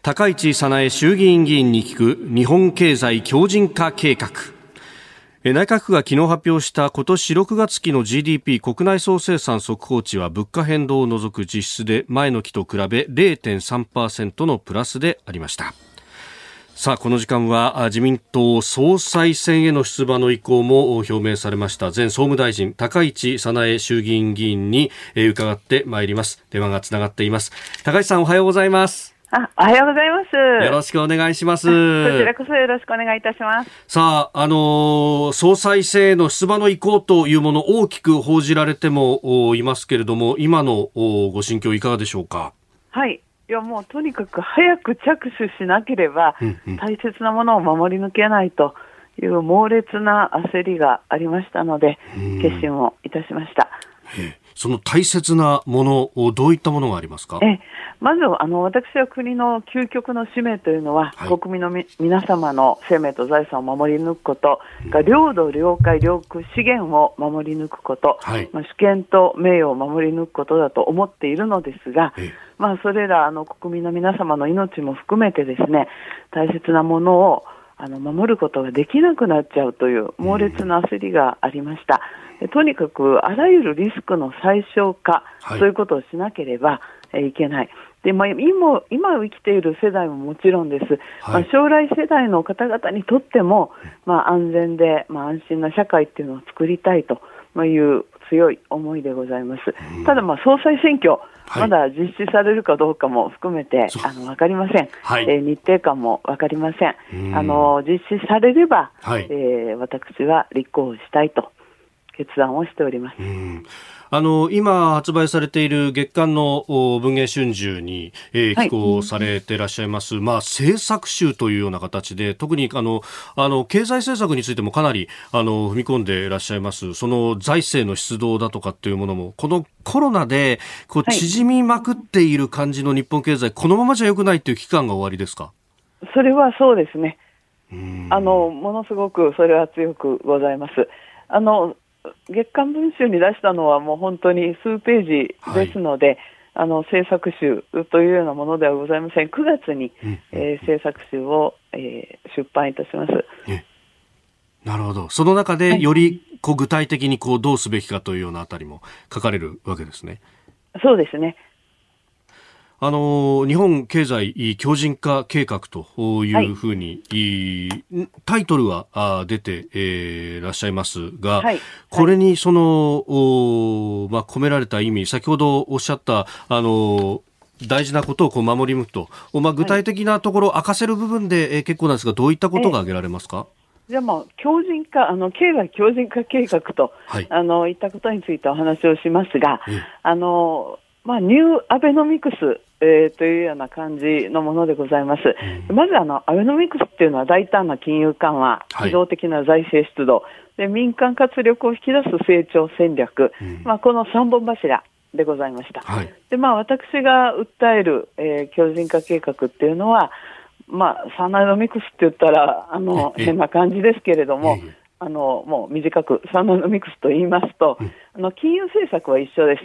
[0.00, 4.30] 高市早苗衆議院議員に聞く日本経済強靭化計画。
[5.44, 15.74] 内閣府が昨日発表した今年6月期の GDP 国内総生産速報値は物価変動を除く実質で前の期と比べ0.3%のプラスでありました。
[16.74, 27.52] さあこの時間は自民党総裁選への出馬の意向も表明されました前総務大臣高市早苗衆議院議員に伺ってまいります電話がつながっています
[27.84, 30.36] 高市さんおはようございますあ、おはようございます。
[30.66, 31.66] よろしくお願いします。
[31.66, 33.70] こちらこそよろしくお願いいたします。
[33.88, 42.52] さあ、あのー、総裁選への出馬の意向というもの大きく報じられてもいますけれども、今のご心境いかがでしょうか？
[42.90, 43.22] はい。
[43.52, 46.36] いやもうとにかく早く着手しなければ、
[46.80, 48.74] 大切なものを守り抜けないと
[49.22, 51.98] いう猛烈な焦りがありましたので、
[52.40, 53.68] 決心をいたしました。
[54.62, 57.40] その大切なものをどういったものがありますか？
[57.42, 57.58] え
[57.98, 72.14] まずあの私は国の究極の使命というのは、はい、国民のみ皆様の生命と財産を守り抜くこと、が領土、領海、領空、資源を守り抜くこと、はい、まあ、主権と名誉を守り抜くことだと思っているのですが、
[72.58, 75.88] まあ、それらあの国民の皆様の命も含めてですね
[76.30, 77.44] 大切なものを
[77.84, 82.00] あの守ることができなくなっちゃうという猛烈な焦りがありました。
[82.52, 86.80] とにかくあらゆるリスクの最小化、はい、そういうことをしなければ
[87.12, 87.68] いけない。
[88.04, 90.84] でまあ、今今生きている世代ももちろんです、
[91.22, 93.72] はい、まあ、将来世代の方々にとっても、
[94.06, 97.20] まあ、安全で、まあ、安心な社会っていうのを作りたいと
[97.64, 99.62] いう強い思いでございます。
[100.06, 111.52] ただ、まあ、総裁選挙、はい、まだ実施されるかどうかも含めてあの分かりません、はい、えー、日程感も分かりません、あの実施されれば、はい、えー、私は立候補したいと
[112.16, 113.16] 決断をしております。
[114.14, 123.00] あの今発売されている月刊の文藝春秋に、えー、寄稿されていらっしゃいます、はい、まあ政策集というような形で特にあの
[123.36, 126.92] あの経済政策についてもかなりあの踏み込んでいらっしゃいます。
[126.92, 135.52] その財政の出動だとかっていうものもこのコロナでこう縮みまくっている感じの日本経済、はい、このままじゃよくないっていう期間が終わりですか？
[136.12, 137.16] それはそうですね。
[138.10, 140.72] あのものすごくそれは強くございます。
[141.28, 141.76] あの
[142.28, 146.18] 月刊文春に出したのはもう本当に数ページですので、はい、
[146.54, 149.28] あの制作集というようなものではございません。
[149.28, 153.12] 9月に、うん、えー、制作集を、えー、出版いたします。
[154.64, 155.08] なるほど。
[155.10, 158.80] その中でよりこう具体的にこうどうすべきかというようなあたりも
[159.12, 160.20] 書かれるわけですね。
[160.82, 161.36] そうですね。
[162.84, 165.86] あの日本経済強靭化計画と
[166.24, 177.22] いうふうに、はい、タイトルは出て、えー、らっしゃいますが、はい、これにその、まあ、込められた意味、先ほどおっしゃった、あの
[177.68, 179.08] 大事なことをこう守り抜くと、
[179.40, 183.46] まあ、具体的なところ、明かせる部分で、えー、結構なんですが、どういったことが挙げられますか、
[183.88, 189.60] じゃあもう強靭化、あの経済強靭化計画と、はい、あのいったことについてお話をしますが、
[190.02, 195.22] あのまあ、ニューアベノミクス、えー、というような感じのものでございます。
[195.68, 200.24] うん、まずあの、アベノミクスっていうのは大胆な金融緩和、機動的な財政出動、
[200.56, 204.84] で民間活力を引き出す成長戦略、うん、まあ、この3本柱
[205.14, 205.80] でございました。
[205.80, 210.12] はい、で、まあ、私が訴える、えー、強靭化計画っていうのは、
[210.68, 214.58] まあ、サナイドミクスって言ったら、あの、変な感じですけれども、
[214.98, 217.76] あの、もう短く、サナイドミクスと言いますと、
[218.14, 219.62] あの、金融政策は一緒です。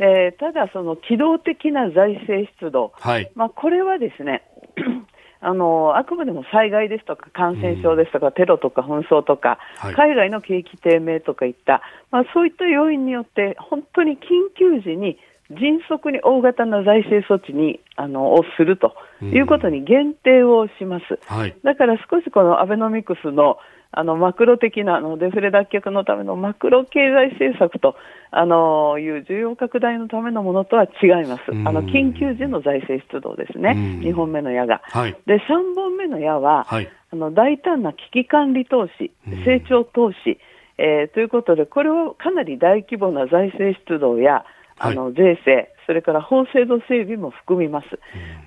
[0.00, 4.42] でただ、その機動的な財政出動、はい、まあ、これはですね
[5.42, 14.18] あのあくまでも災害ですとか感染症ですとか、うん、テロとか紛争とか、はい、海外の景気低迷とかいった、まあ、そういった要因によって本当に緊
[14.58, 15.18] 急時に
[15.50, 21.18] 迅速に大型な財政措置にあのをするということに限定をします。
[21.30, 21.36] うん。
[21.36, 23.58] はい、だから少しこのアベノミクスの
[23.92, 27.96] あのマクロ的なあのデフレ脱却のためのマクロ経済政策と
[28.30, 31.42] あのいう需要拡大のためのものとは違います。
[31.48, 33.70] あの緊急時の財政出動ですね。
[33.70, 34.80] 2本目の矢が。
[34.84, 39.10] はい、で3本目の矢は、はい、あの大胆な危機管理投資、
[39.44, 40.38] 成長投資、
[40.78, 44.44] えー、ということでこれはかなり大規模な財政出動や
[44.82, 47.88] あの税制、それから法制度整備も含みます。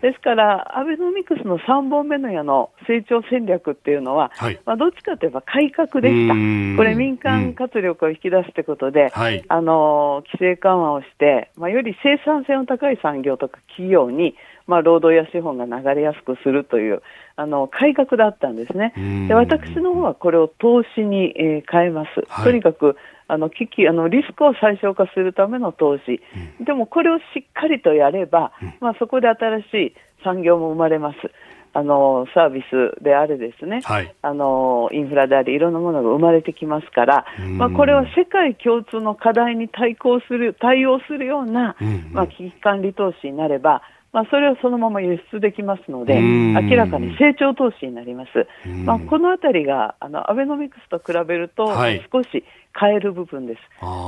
[0.02, 6.34] ですから、アベノミクスの3本目の矢の成長戦略っていうのは、はい、まあ、どっちかといえば改革でした。
[6.78, 17.02] これ民間活力を引き出すってことで、はい、あの、規制緩和をして、まあ、より生産性の高い産業とか企業に、まあ、労働や資本が流れやすくするという、
[17.36, 18.94] あの、改革だったんですね。
[19.28, 22.10] で、私の方はこれを投資に、えー、変えます。
[22.30, 22.96] はい、とにかく、
[23.28, 26.22] あの危機あのリスクを最小化するための投資、
[26.60, 31.18] うん、でもこれをしっかりとやれば、うん、まあ、そこで新しい産業も生まれます。
[31.76, 37.26] あのサービスであれですね、はい、あのインフラであり、いろんなものが生まれてきますから、
[37.58, 41.76] まあ、これは世界共通の課題に対抗する、対応するような、
[42.12, 43.82] まあ、危機管理投資になれば、
[44.14, 48.48] まあ、それをそのまま輸出できますので、明らかに成長投資になります。
[48.86, 51.68] まあ、このあたりが、あの、アベノミクスと比べると、
[52.12, 52.44] 少し
[52.80, 53.60] 変える部分です。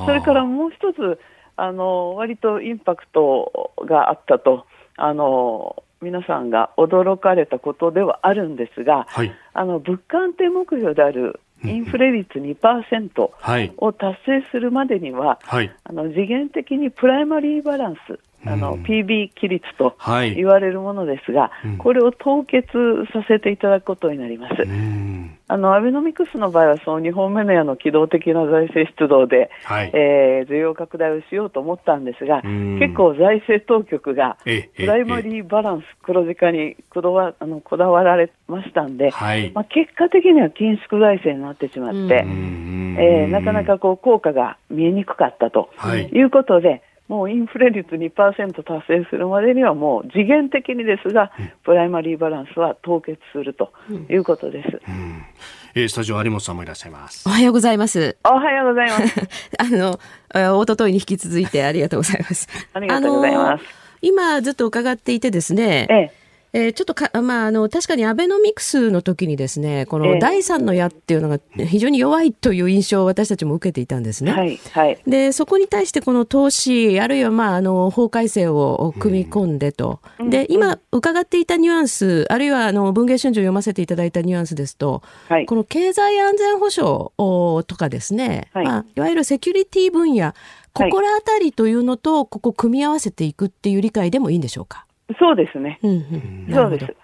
[0.06, 1.20] それからもう一つ、
[1.58, 13.30] あの、割とインパクトがあったと、あの、皆さんが驚かれたことではあるんですが、はい、あの物価安定目標であるインフレ率2%
[13.78, 19.96] を達成するまでには、はい、あの次元的にプライマリーバランス、あの、PB 規律と
[20.36, 22.72] 言われるものですが、はい、これを凍結
[23.12, 24.56] させていただくことになります。
[25.48, 45.70] あのアベノミクスの場合は、その2本目の矢の機動的な財政出動で、はい、えー、需要拡大をしようと思ったんですが、結構財政当局がプライマリーバランス、黒字化にこだわあのこだわられましたんで、はい、まあ、結果的には緊縮財政になってしまって、えー、なかなかこう効果が見えにくかったと
[46.12, 51.32] いうことで、もうインフレ率2%達成するまでにはもう次元的にですが、
[51.64, 53.72] プライマリーバランスは凍結すると
[54.10, 54.82] いうことです。
[54.88, 55.26] うんうん
[55.76, 57.28] えー、スタジオ有本さんもいらっしゃいます。
[57.28, 58.18] おはようございます。
[58.24, 59.28] おはようございます。
[59.60, 59.70] あ
[60.34, 62.48] の、おとといに引き続いてありがとうございます。
[62.74, 63.66] ありがとうございます。
[64.02, 66.25] 今ずっと伺っていてですね、ええ
[66.58, 74.32] えー、ちょっとか、まあ、あの、確かにアベノミクスの時にですね、この第三の矢っていうのが非常に弱いという印象を私たちも受けていたんですね。
[74.32, 74.58] はい。
[74.72, 74.98] はい。
[75.06, 80.00] で、そこに対してこの投資、あるいはまあ、あの、法改正を組み込んでと。
[80.18, 87.10] うん、で、今伺っていたニュアンス、あるいはあの、文藝春秋読ませていただいたニュアンスですと、はい、この経済安全保障
[87.66, 90.34] とかですね、はい、まあ、いわゆるセキュリティ分野、
[90.72, 94.85] ここらあたりというのと、ここ組み合わせていくっていう理解でもいいんでしょうか？
[95.20, 95.80] そうですね。
[95.84, 96.96] うんうん、そうです。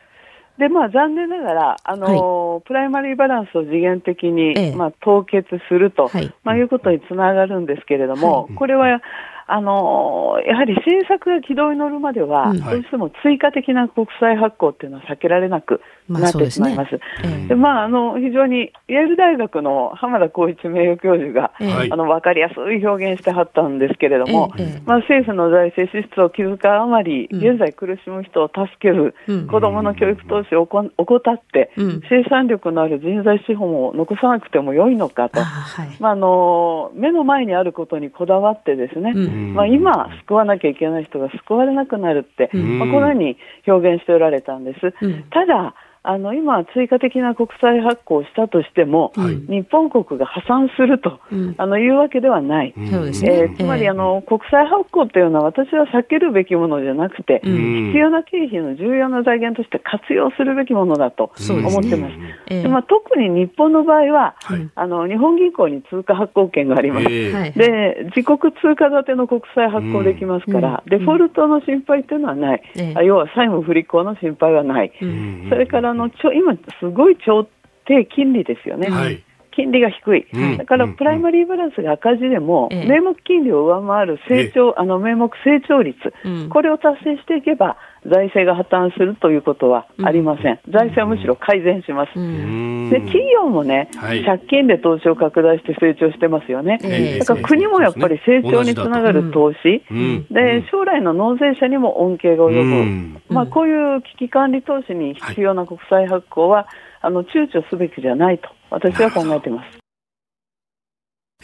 [0.57, 9.01] で、まあ、残念ながら、あのーはい、プライマリーバランスを次元的に、ええ、まあ、凍結すると、はい、まあ、いうことにつながるんですけれども、はい、これは、
[9.47, 16.99] あのやはり政策が軌道に乗るまでは、どうしても追加的な国債発行っていうのは避けられなくなってしまいます。
[17.47, 21.51] で、まあ、あの、非常に、イェール大学の浜田光一名誉教授が、
[21.91, 24.53] あの、わかりやすい表現してはったんですけれども、
[24.85, 29.15] まあ、政府の財政支出を気遣うあまり、現在苦しむ人を助ける、
[29.49, 31.71] 子供の教育投資を怠って、
[32.09, 35.39] 生産力のある人材資本を残さなくても良いのかと、
[35.99, 43.37] まあ、あの、目の前にあることにこだわってですね、まあ、今、救わなきゃいけない人が救われなくなるって、まあ、このように
[43.67, 44.93] 表現しておられたんです。
[45.29, 62.15] ただあの今、追加的な国債発行したとしても、はい、日本国が破産すると、うん、あのいうわけではない、うん、えー、つまりあの、国債発行というのは、私は避けるべきものじゃなくて、うん、必要な経費の重要な財源として活用するべきものだと思ってます。
[62.49, 67.05] で、ねまあ、特に日本の場合は、はい、あの、日本銀行に通貨発行権があります。
[67.09, 72.63] えー、で、自国通貨建ての国債発行できますから、デフォルトの心配というのはない、
[73.05, 74.91] 要は債務不履行の心配はない。
[75.49, 77.47] それからあのちょ今、すごい超
[77.85, 78.89] 低金利ですよね。
[78.89, 96.79] はい金利が低い、うん、だからプライマリーバランスが赤字でも、うん、名目金利を上回る成長、あの名目成長率、うん、これを達成していけば、財政が破綻するということはありません、財政はむしろ改善します、で企業もね、はい、借金で投資を拡大して成長してますよね、
[97.19, 99.83] だから国もやっぱり成長につながる投資、
[100.31, 106.67] で将来の納税者にも恩恵が及ぶ、まあ、こういう危機管理投資に必要な国債発行は、
[107.01, 109.80] あの躊躇すべきじゃないと私は考えています。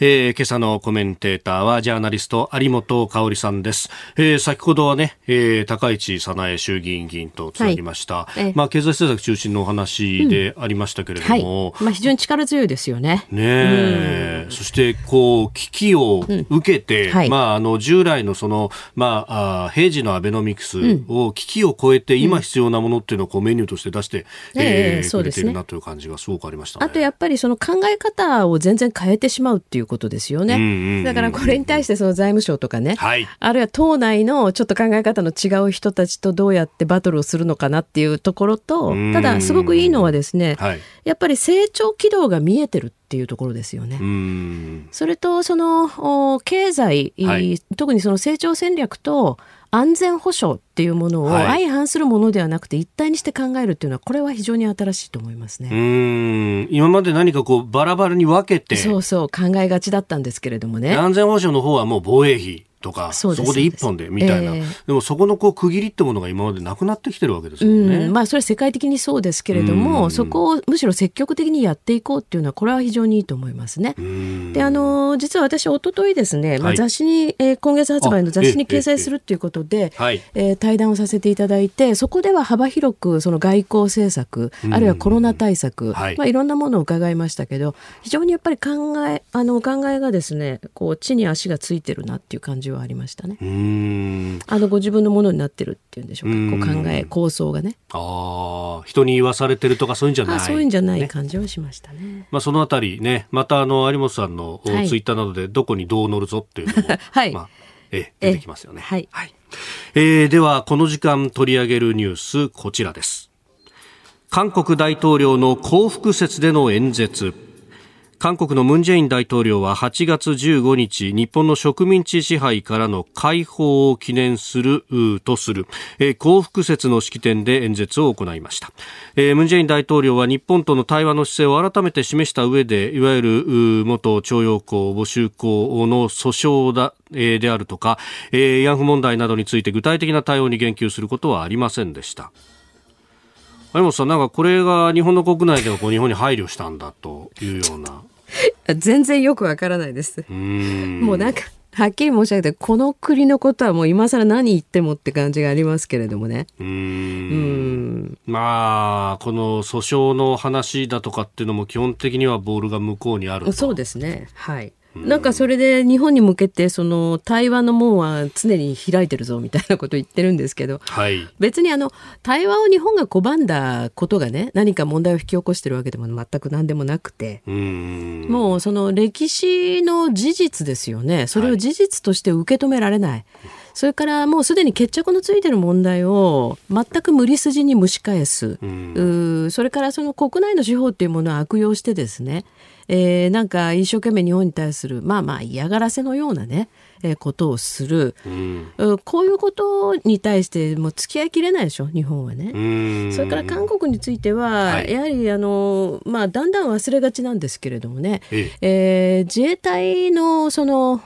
[0.00, 3.90] えー、今朝のコメンテーターはジャーナリスト有本香里さんです。
[4.16, 8.26] えー、先ほどはね、えー、高市早苗衆議院議員とつなぎました。
[8.26, 13.26] はい、まあ経済政策中心のお話でありましたけれども、うんはい、まあ非常に力強いですよね。
[13.32, 20.78] ね、うん、そしてこう危機を受けて、うんはい、まああの従来のそのまああ平時のアベノミクス
[21.08, 31.02] を危機を超えて今必要なものっていうのをこうメニューとして出して、うん、えー、くれているなという感じがすごくありました、ね、あとやっぱりその考え方を全然変えてしまうっていうことですよね。
[31.02, 43.98] だからこれに対してその財務省とかね、はい、あるいは党内のちょっと考え方の違う人たちとどうやってバトルをするのかなっていうところと、ただすごくいいのはですね、はい、やっぱり成長軌道が見えてるっていうところですよね。
[44.92, 49.38] それとその経済、はい、特にその成長戦略と
[49.70, 55.68] 安全保障っていうものを相反するものではなくて一体にして考えるっていうのはこれは非常に新しいと思いますね。
[55.70, 60.96] うん今まで何かこうバラバラに分けてそうそう考えがちだったんですけれどもね。
[60.96, 73.94] 安全保障の方はもう防衛費とかそこで一本でみたいな、えー、でもそこのこう区切りってものが今までなくなってきてるわけですよね、うん、まあそれは世界的にそうですけれども、そこをむしろ積極的にやっていこうっていうのはこれは非常にいいと思いますね。
[74.52, 86.16] であの実は私一昨日ですね、まあ、雑誌に、はい、えー、今月発売の雑誌に掲載するっていうことで、ええー、対談をさせていただいてそこでは幅広くその外交政策あるいはコロナ対策、はい。
[86.16, 93.36] まあ、いろんなものを伺いましたけど非常にやっぱり考えあのお考えがですねこう地に足がついてるなっていう感じはありましたね。
[94.46, 96.66] あのご自分のものになってるっていうんでしょうか。
[96.66, 97.76] こう考え構想がね。
[97.92, 100.40] ああ人に言わされてるとかそういうんじゃない。
[100.40, 103.26] そういうんじゃない感じはしましたね、ね、まあ、そのあたりね。
[103.30, 107.48] またあの有本さんのツイッターなどでどこにどう乗るぞっていうのも、 はい、まあ、
[107.90, 108.82] え出てきますよね。
[108.82, 109.34] はい、はい、
[109.94, 113.30] えー、ではこの時間取り上げるニュースこちらです。
[114.30, 117.32] 韓国大統領の幸福説での演説
[118.18, 124.84] 韓国のムン・ジェイン大統領は8月15日日本の植民地支配からの解放を記念する
[125.24, 125.68] とする、
[126.00, 128.72] えー、幸福節の式典で演説を行いました、
[129.14, 133.44] ムン・ジェイン大統領は日本との対話の姿勢を改めて示した上でいわゆる
[133.84, 137.98] 元徴用工募集工の訴訟だえー、であるとか、
[138.32, 142.32] えー、慰安婦問題などについて具体的な対応に言及することはありませんでした。
[143.78, 148.02] 有本さん、なんかこれが日本の国内ではこう日本に配慮したんだというような。
[148.76, 150.24] 全然よくわからないです。
[150.28, 156.48] もうなんか、はっきり申し上げて、この国のことはもう今更何言ってもって感じがありますけれどもね。
[156.58, 164.28] うんうんまあ、この訴訟の話だとかっていうのも基本的にはボールが向こうにあるそうですね。
[164.34, 164.72] はい。
[164.94, 181.26] なんかそれで日本に向けてその対話の門は常に開いてるぞみたいなことを言ってるんですけど、はい、別にあの対話を日本が拒んだことがね何か問題を引き起こしてるわけでも全く何でもなくてもうその歴史の事実ですよね。
[181.26, 183.10] それを事実として受け止められない。
[183.10, 183.24] はい
[183.78, 192.44] それからもうすでに決着のついてる問題を全く無理筋に蒸し返す、うん、それからその国内の司法っていうものを悪用してですね
[192.88, 196.68] えー、なんか一生懸命日本に対するまあまあ嫌がらせのようなね
[197.02, 203.12] えことをする、うん、こういうことに対してもう付き合いきれないでしょ日本はね。
[203.12, 209.20] それから韓国については、はい、やはりあの、まあ、だんだん忘れがちなんですけれどもね、ええ。
[209.22, 211.00] ー、自衛隊のその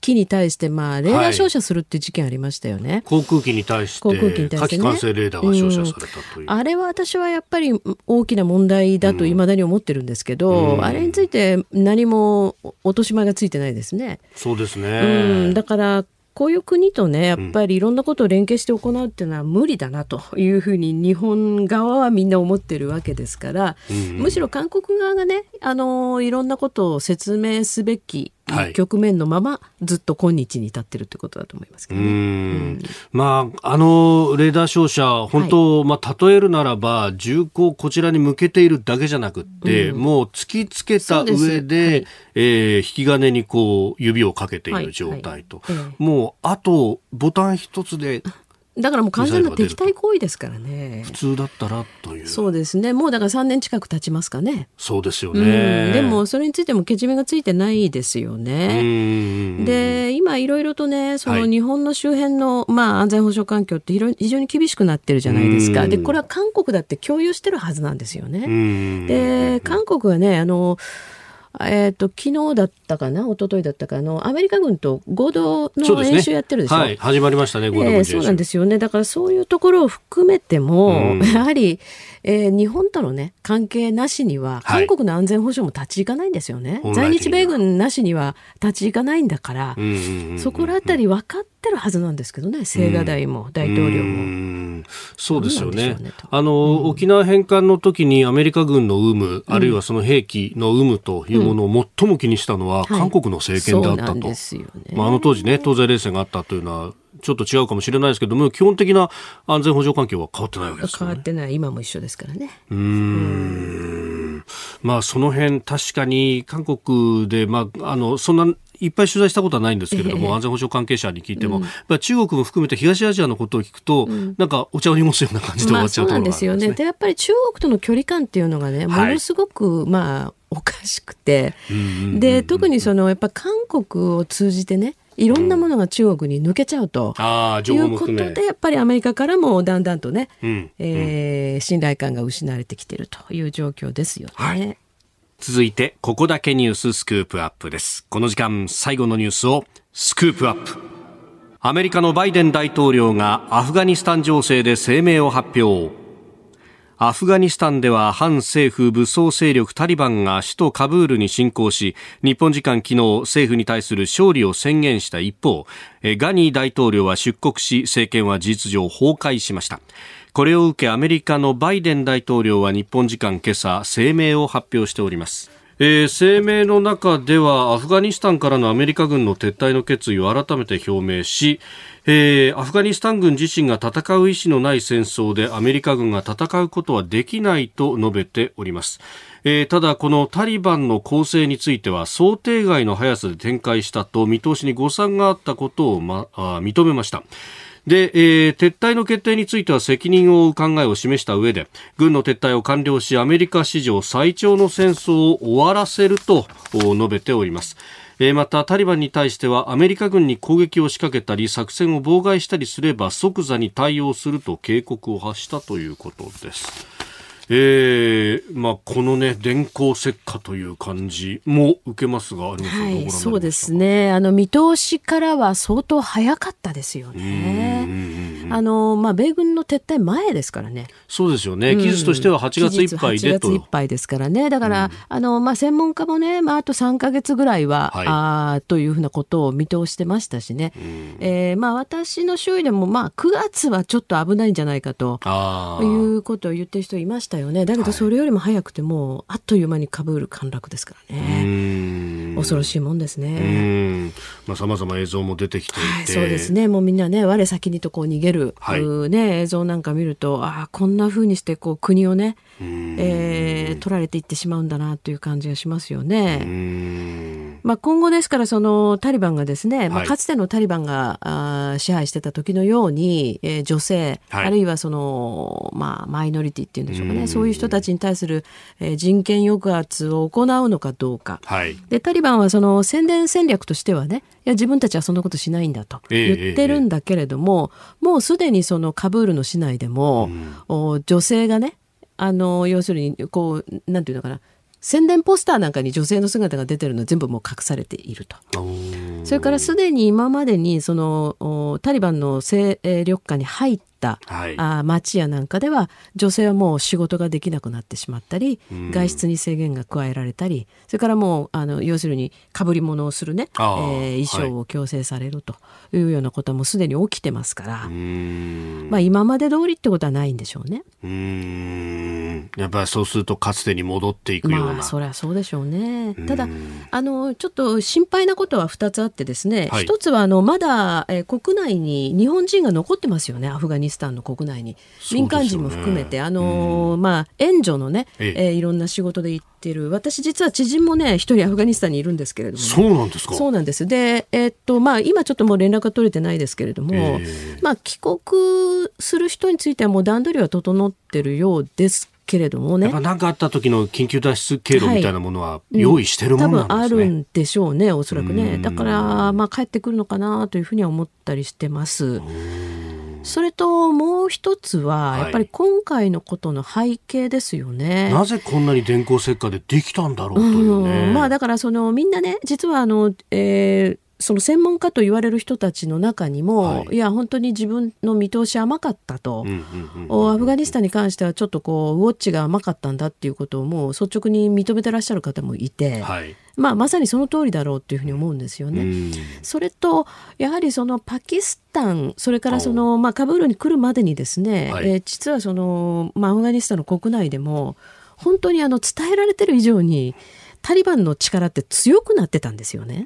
[0.00, 2.90] 機に対して、まあ、レーダー照射するっていう事件ありましたよね。
[2.90, 7.72] はい、航空機に対して航空機に対して、ね、管制レーダーが照射されたという、あれは私はやっぱり
[8.06, 14.18] 大きな問題だといまだに思ってるんですけど、あれについて何も落とし前がついてないですね。
[14.48, 15.46] そそうですね。
[15.46, 16.04] うん、だから
[16.38, 28.32] こういう国とね、やっぱりいろんなことを連携して行うっていうのは無理だなというふうに日本側はみんな思ってるわけですから、うん、むしろ韓国側がね、あの、いろんなことを説明すべき
[28.74, 32.06] 局面のままずっと今日に至ってるということだと思いますけど、ね。
[32.06, 32.82] うん、
[33.12, 45.76] まあ、あのレーダー照射、本当、はい、まあ、例えるならば、銃口こちらに向けているだけじゃなくて、うん、もう突きつけた上で、はい、えー、引き金にこう指をかけている状態と、はい。
[45.76, 48.22] はい、もうあとボタン一つで
[48.78, 51.02] だからもう完全な敵対行為ですからね。
[51.04, 52.28] 普通だったらという。
[52.28, 52.92] そうですね。
[52.92, 54.68] もうだから3年近く経ちますかね。
[54.76, 55.92] そうですよね。
[55.92, 59.64] でもそれについてもけじめがついてないですよね。
[59.64, 65.88] で、今いろいろとね、その日本の周辺の、はい、まあ安全保障環境って非常に厳しくなってるじゃないですか。
[65.88, 69.06] で、これは韓国だって共有してるはずなんですよね。
[69.08, 70.78] で、韓国はね、あの、
[71.60, 76.78] えっ、ー、と、昨日だったかな、一昨日だったかの、アメリカ軍と合同の演習やってるでしょ？
[76.78, 78.78] ね、はい、始まりましたね、合同演習、えー、そうなんですよね。
[78.78, 81.80] だからそういうところを含めても、うん、 やはり、
[82.22, 86.80] えー、日本とのね、関係なしには、韓国の安全保障も立ち行かないんですよね。
[86.82, 86.90] は。
[86.90, 89.76] い、在日米軍なしには立ち行かないんだから、
[90.38, 94.84] そこらあたり分かってるはずなんですけどね、青瓦台も大統領も。
[95.16, 95.94] そうですよね。
[95.94, 104.28] ねあの、うん、沖縄返還の時にアメリカ軍の有無、あるいはその兵器の有無というものを最も気にしたのは、韓国の政権であったと。
[104.28, 109.10] はい、まあ、あの当時ね、東西冷戦があったというのは、ちょっと違うかもしれないですけども、基本的な
[109.46, 112.50] 安全保障環境は変わってないわけです、ね、変わってない、今も一緒ですからね。
[112.70, 114.44] うん。
[114.82, 126.70] まあ、その辺確かに韓国で、まあ、あのそんないっぱい取材したことはないんですけれども、えー、安全保障関係者に聞いても、うん、中国も含めて東アジアのことを聞くと、うん、なんかお茶を濁すような感じで終わっちゃうところがあるんですよね。
[126.72, 131.54] でやっぱり中国との距離感っていうのがね、ものすごく、まあおかしくて、
[132.14, 134.94] で特にそのやっぱ韓国を通じてね。
[135.18, 144.34] いろんなものが中国に抜けちゃうと、うん、いうことでやっぱりアメリカからもだんだんとね、うん、えー、信頼感が失われてきているという状況ですよね。
[144.34, 144.78] はい
[145.40, 148.04] 続いて、ここだけニューススクープアップです。
[148.08, 150.76] この時間、最後のニュースをスクープアップ。
[151.60, 156.07] アメリカのバイデン大統領がアフガニスタン情勢で声明を発表。
[157.00, 161.94] アフガニスタンでは反政府武装勢力タリバンが首都カブールに侵攻し、
[162.24, 165.64] 日本時間昨日政府に対する勝利を宣言した一方、
[166.02, 169.80] ガニー大統領は出国し、政権は事実上崩壊しました。
[170.32, 181.60] これを受けアメリカのバイデン大統領は日本時間今朝声明を発表しておりますえー、声明の中ではアフガニスタンからのアメリカ軍の撤退の決意を改めて表明し、
[182.10, 188.98] えー、アフガニスタン軍自身が戦う意思のない戦争でアメリカ軍が戦うことはできないと述べております。
[189.44, 197.22] えー、ただ、このタリバンの攻勢については想定外の速さで展開したと見通しに誤算があったことを、ま、あ認めました。
[197.86, 207.76] で、えー、撤退の決定については責任を負う考えを示した上で、軍の撤退を完了し、アメリカ史上最長の戦争を終わらせると述べております。
[208.34, 216.97] またタリバンに対してはアメリカ軍に攻撃を仕掛けたり作戦を妨害したりすれば即座に対応すると警告を発したということです。
[217.50, 224.12] えーまあ、このね電光石火という感じも受けますが、はい、そうですね。
[224.12, 227.88] あの見通しからは相当早かったですよね。
[228.50, 230.86] あのまあ、米軍の撤退前ですからね。
[231.06, 233.48] そうですよね、期日としては8月いっぱいでと。
[233.48, 245.20] 8月いっぱいですからね、だから、うん、あのまあ、専門家もね、まあ、あと3か月ぐらいは、はい、あというふうなことを見通してましたしね、うん、えー、まあ、私の周囲でも、まあ、9月はちょっと危ないんじゃないかと
[245.82, 245.86] い
[246.16, 247.64] うことを言ってる人いましたよね。
[247.64, 252.34] だけどそれよりも早くてもあっという間にカブール陥落ですからね。
[252.36, 254.12] 恐ろしいもんですね。
[254.46, 256.68] まあ様々映像も出てきていて、はい、そうですね。
[256.68, 267.37] もうみんなね我先にとこう逃げる、はい、ね映像なんか見るとああこんな風にしてこう国をね、えー、取られていってしまうんだなという感じがしますよね。
[267.62, 278.44] まあ今後ですからそのタリバンがですね、まあかつてのタリバンがあ支配してた時のように、えー、女性、はい、あるいはそのまあマイノリティっていうんでしょうかね、そういう人たちに対する、
[278.80, 281.40] えー、人権抑圧を行うのかどうか。
[281.44, 290.30] はい、でタリバンはその宣伝戦略としてはねいや自分たちはそんなことしないんだと言ってるんだけれども、えー、もうすでにそのカブールの市内でも、
[290.68, 291.76] うん、女性がね
[292.16, 294.40] あの要するにこうなんていうのかな
[294.80, 298.36] 宣伝ポスターなんかに女性の姿が出てるの全部もう隠されていると。
[299.24, 303.80] それからすでに今までにそのタリバンの勢力下に入っ、
[304.26, 308.60] はい、あ町やなんかでは女性はもう仕事ができなくなってしまったり、
[308.92, 315.56] 外出に制限が加えられたりそれからもうあの要するにかぶり物をするね、えー、衣装を強制されると
[315.92, 320.82] いうようなこともすでに起きてますから、まあ、今まで通りってことはないんでしょうね。
[321.02, 322.50] うん。
[322.56, 324.72] やっぱりそうするとかつてに戻っていくような。
[324.74, 326.14] まあ、そりゃそうでしょうね。
[326.26, 326.48] ただ
[326.90, 334.76] あのちょっと心配なことは2つあってですね、はい、1つはあのまだ、えー、国内に日本人が残ってますよねアフガニスタンの国内に、
[335.12, 338.50] 民間人も含めてあの、まあ、援助のね、ええ。
[338.50, 339.90] ー、いろんな仕事で行ってる。
[339.90, 343.34] 私実は知人もね一人アフガニスタンにいるんですけれども、ね、そうなんですか。
[343.34, 343.86] そうなんです。
[343.86, 348.18] で、えー、っとまあ、今ちょっともう連絡が取れてないですけれども、えー、まあ、帰国
[348.98, 352.92] する人についてはもう段取りは整ってるようですけれどもね。
[353.00, 356.86] 何かあった時の緊急脱出経路みたいなものは用意してるものなんですね、はい。
[356.86, 358.58] うん、多分あるんでしょうね、おそらくね。
[358.58, 362.20] だから、まあ、帰ってくるのかなというふうには思ったりしてます。
[363.28, 368.04] それともう一つは、やっぱり今回のことの背景ですよね。
[368.04, 371.10] はい、なぜこんなに電光石火でできたんだろうというね。
[371.10, 379.46] うまあだからそのみんなね、実はあの、えー、その専門家と言われる人たちの中にも、はい、いや本当に自分の見通し甘かったと、
[380.10, 389.12] アフガニスタンに関してはちょっとこうウォッチが甘かったんだっていうことをもう率直に認めてらっしゃる方もいて、はい、まあ、まさにその通りだろうっていうふうに思うんですよね。
[389.42, 390.06] それと
[390.36, 397.76] やはりそのパキスタンそれからその、まあ、カブールに来るまでにですね、はい、えー、実はその、まあ、アフガニスタンの国内でも
[398.16, 400.16] 本当にあの伝えられてる以上に
[400.62, 403.04] タリバンの力って強くなってたんですよね。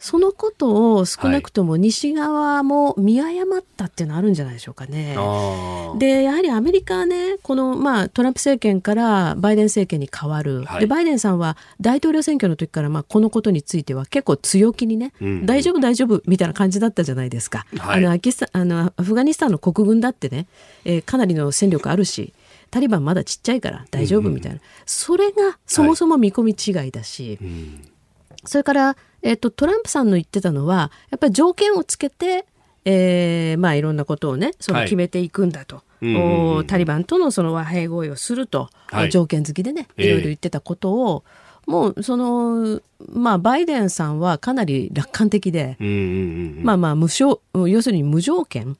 [0.00, 5.16] そのことを少なくとも西側も見誤ったっていうのはあるんじゃないでしょうかね。
[5.16, 17.66] はい、でやはりアメリカはねこの、まあ、トランプ政権からバイデン政権に変わる、はい、でバイデンさんは大統領選挙の時から、まあ、このことについては結構強気にね、うん、大丈夫大丈夫みたいな感じだったじゃないですか。
[17.78, 18.18] はい、あの
[18.52, 20.46] あのアフガニスタンの国軍だってね、
[20.84, 22.32] えー、かなりの戦力あるし
[22.74, 24.28] タリバンまだちっちゃいから大丈夫？
[24.30, 27.48] みたいな、うんうん、それがそもそも見込み違いだし、はい。
[28.44, 32.46] それから、えーと、トランプさんの言ってたのはやっぱり条件をつけて、
[32.84, 35.82] えー、まあいろんなことをねその決めていくんだと。
[36.00, 41.22] はい、タリバンとのその和平合意をすると、はい、条件付きでねいろいろ言ってたことを、
[41.68, 42.80] えー、もうその
[43.12, 45.76] まあバイデンさんはかなり楽観的で、
[46.60, 48.76] まあまあ無償要するに無条件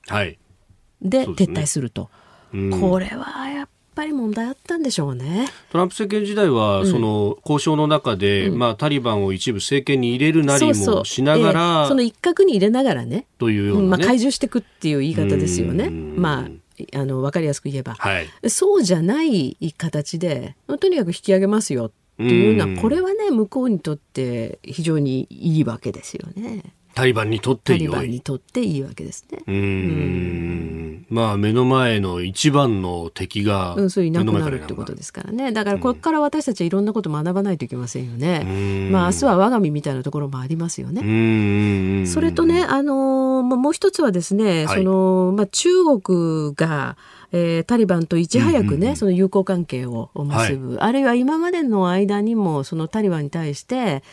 [1.01, 2.09] で撤退すると、は
[2.55, 5.47] いね、これはやっぱり問題あったんでしょうね。
[5.71, 13.27] トランプ政権時代は、その交渉の中で、うん、まあ、タリバンを一部政権に入れるなりもしながら、えー、その一角に入れながらね。
[13.39, 15.91] というような、ね、まあ、解除していくっていう言い方ですよね。
[15.91, 16.49] まあ
[16.93, 26.63] あの分かりやすく言えば、はい、そうじゃない形でとにかく引き上げますよっていうのはこれはね向こうにとって非常にいいわけですよね。
[26.95, 29.41] タリバンにとってタリバンにとっていいわけですね。
[29.47, 31.07] うん。
[31.11, 35.53] まあ目の前の一番の敵が、うん、そういなくなるってことですからね。
[35.53, 38.91] だからこれから私たちはいろんなこと学ばないといけませんよね。
[38.91, 42.07] まあ明日は我が身みたいなところもありますよね。
[42.07, 45.69] それとね、あのもう一つはですね、はい、そのまあ中
[46.01, 46.97] 国が
[47.37, 54.05] えー、タリバンといち早くね、その友好関係を結ぶ、はい、あるいは今までの間にもそのタリバンに対して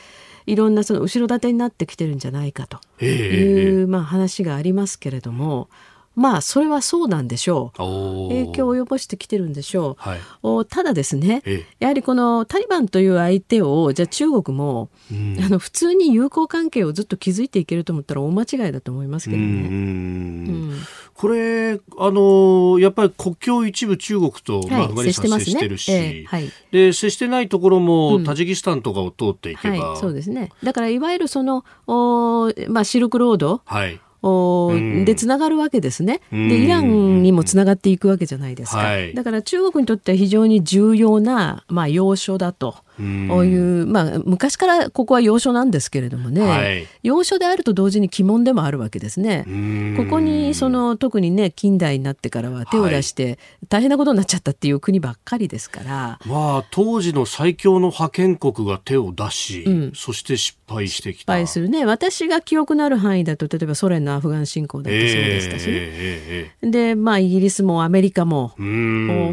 [0.45, 5.69] いろんなその後ろ盾になってきてるんじゃないかという、まあ、話がありますけれども。
[6.15, 8.29] まあそれはそうなんでしょう。
[8.29, 11.41] 影響を及ぼしてきてるんでしょう、はい、おただですね
[11.79, 19.45] やはりこのタリバンという相手をじゃあ中国も、うん、あの普通に友好関係をずっと築いていけると思ったら大間違いだと思いますけどね。
[19.45, 20.79] うん、
[21.13, 30.51] これあのやっぱり国境一部中国と、まあ、アフガニスタン接してるし、ねえーはい、で接してないところも、タジキスタンとかを通っていけば、はい、そうですね。
[30.63, 33.93] だからいわゆるそのお、まあ、シルクロード、はい。
[33.95, 34.10] お
[35.05, 36.21] でつながるわけですね。
[36.31, 38.77] でイランにもつながっていくわけじゃないですか。
[38.77, 42.75] はい、だから中国にとっては非常に重要な、まあ、要所だと。
[43.29, 49.45] こういう、まあ、昔からここは要所なんですけれどもね、はい、要所であると同時に鬼門でもあるわけですね。
[49.97, 53.39] ここにその特にね近代になってからは手を出して
[53.69, 61.19] 大変なことになっちゃったっていう国ばっかりですから、はい、まあ、当時の最強の覇権国が手を出し、うん、そして失敗してきた。
[61.21, 61.85] 失敗するね。
[61.85, 65.73] 私が記憶のある範囲だと例えばソ連のアフガン侵攻だってそうでしたしね。
[65.73, 68.53] えーえー、でまあイギリスもアメリカも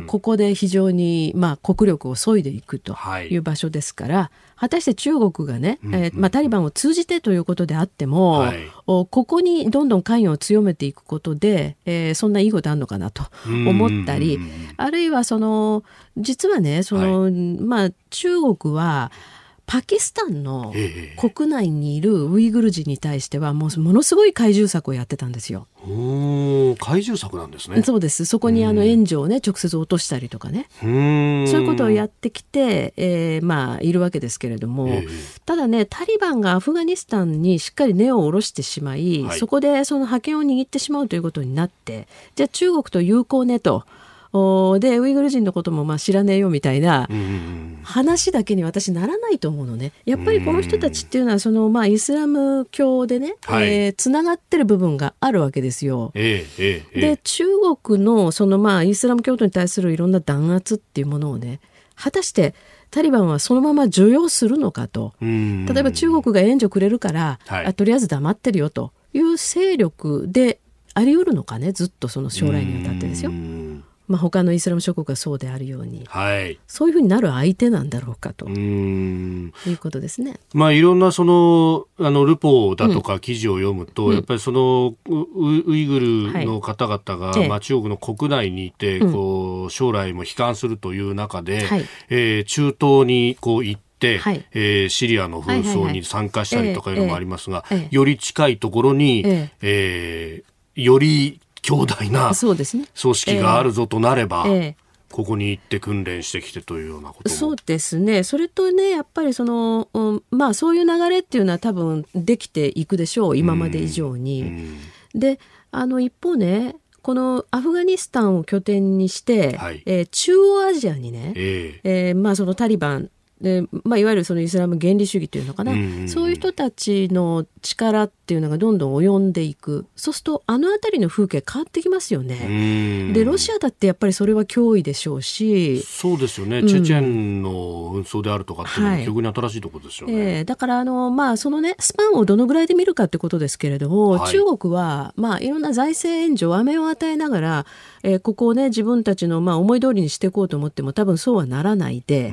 [0.06, 2.96] ここで非常に、まあ、国力を削いでいくと
[3.28, 14.38] いう場所ですから、はい、果たして中国がね、えー、まあ、タリバンを通じてということであっても、はい、ここにどんどん関与を強めていくことで、えー、そんないいことあるのかなと思ったり、
[14.76, 15.82] あるいはその
[16.16, 19.10] 実はねその、はい、まあ、中国は
[19.68, 20.72] パキスタンの
[21.18, 25.66] 国内にいるウイグル人に対してはもうものすごい怪獣策をやってたんですよ。
[26.80, 27.82] 怪獣策なんですね。
[27.82, 28.24] そうです。
[28.24, 30.68] そこにあの援助をね直接落としたりとかね。
[30.80, 34.88] そういうことをやってきて、えー、まあいるわけですけれども、
[35.44, 43.84] ただねタリバンがアフガニスタンにしっかり根を下ろしてしまい、はい、そこでその覇権を握ってしまうということになって、じゃあ中国と友好ねと。
[44.80, 47.08] でウイグル人のこともまあ知らねえよみたいな
[47.82, 49.92] 話だけに私ならないと思うのね。
[50.04, 56.12] やっぱりこの人たちっていうのはそのまあイスラム教でね、はい、えー、つながってる部分があるわけですよ。
[56.14, 57.44] えーえー、で中
[57.82, 61.60] 国のそのまあイスラム教徒に対するいろんな弾圧っていうものをね
[61.94, 62.54] 果たして
[62.90, 65.14] タリバンはそのまま受容するのかと。
[65.20, 70.60] 例えば中国が援助くれるから、はい、とりあえず黙ってるよという勢力で
[70.94, 73.30] あり得るのかねずっとその将来にわたってですよ。
[74.08, 78.48] まあ、他のイスラム諸国がそうであるように、はい、そういうふうになる相手なんだろうかと。
[78.48, 80.40] いうことですね。
[80.54, 86.00] まあ、いろんなそのあのルポだとか記事を読むと、うん、やっぱりそのウイグ
[86.32, 99.50] ルの方々が、はい、まあ、中国の国内にいて、こう将来も悲観するという中で、はい、えー、中東にこう行って、はい、えー、シリアの紛争に参加したりとかいうのもありますが、より近いところに、え。
[99.60, 102.56] えー、より強大な組
[103.14, 108.24] 織があるぞとなれば、えーここに行って訓練してきてというようなことそうですね。
[108.24, 113.36] それとね、やっぱりその、うん、まあそういう流れっていうのは多分できていくでしょう。
[113.36, 114.68] 今まで以上に。
[115.14, 115.40] で、
[115.70, 123.10] あの一方ね、このアフガニスタンを拠点にして、はい、えー、中央アジアにね、えー、えー、まあそのタリバン
[123.40, 125.72] で、まあ、いわゆるそのイスラム原理主義というのかな、
[126.08, 129.86] そういう人たちの力っていうのがどんどん及んでいく。
[129.96, 133.12] そうするとあの辺りの風景変わってきますよね。
[133.12, 135.82] でロシアだってやっぱりそれは脅威でしょうし。
[135.82, 140.14] そうですよね、うん、チェチェンの紛争であるとかっていうのはに新しいところですよね。
[140.14, 147.66] はい、えー、だからあの、まあ、そのねスパンをどのぐらいで見るかってことですけれども、はい、中国は、まあ、いろんな財政援助飴を与えながら
[148.02, 152.32] えー、ここをね自分たちのまあ思い通りにしていこうと思っても多分そうはならないで、えー、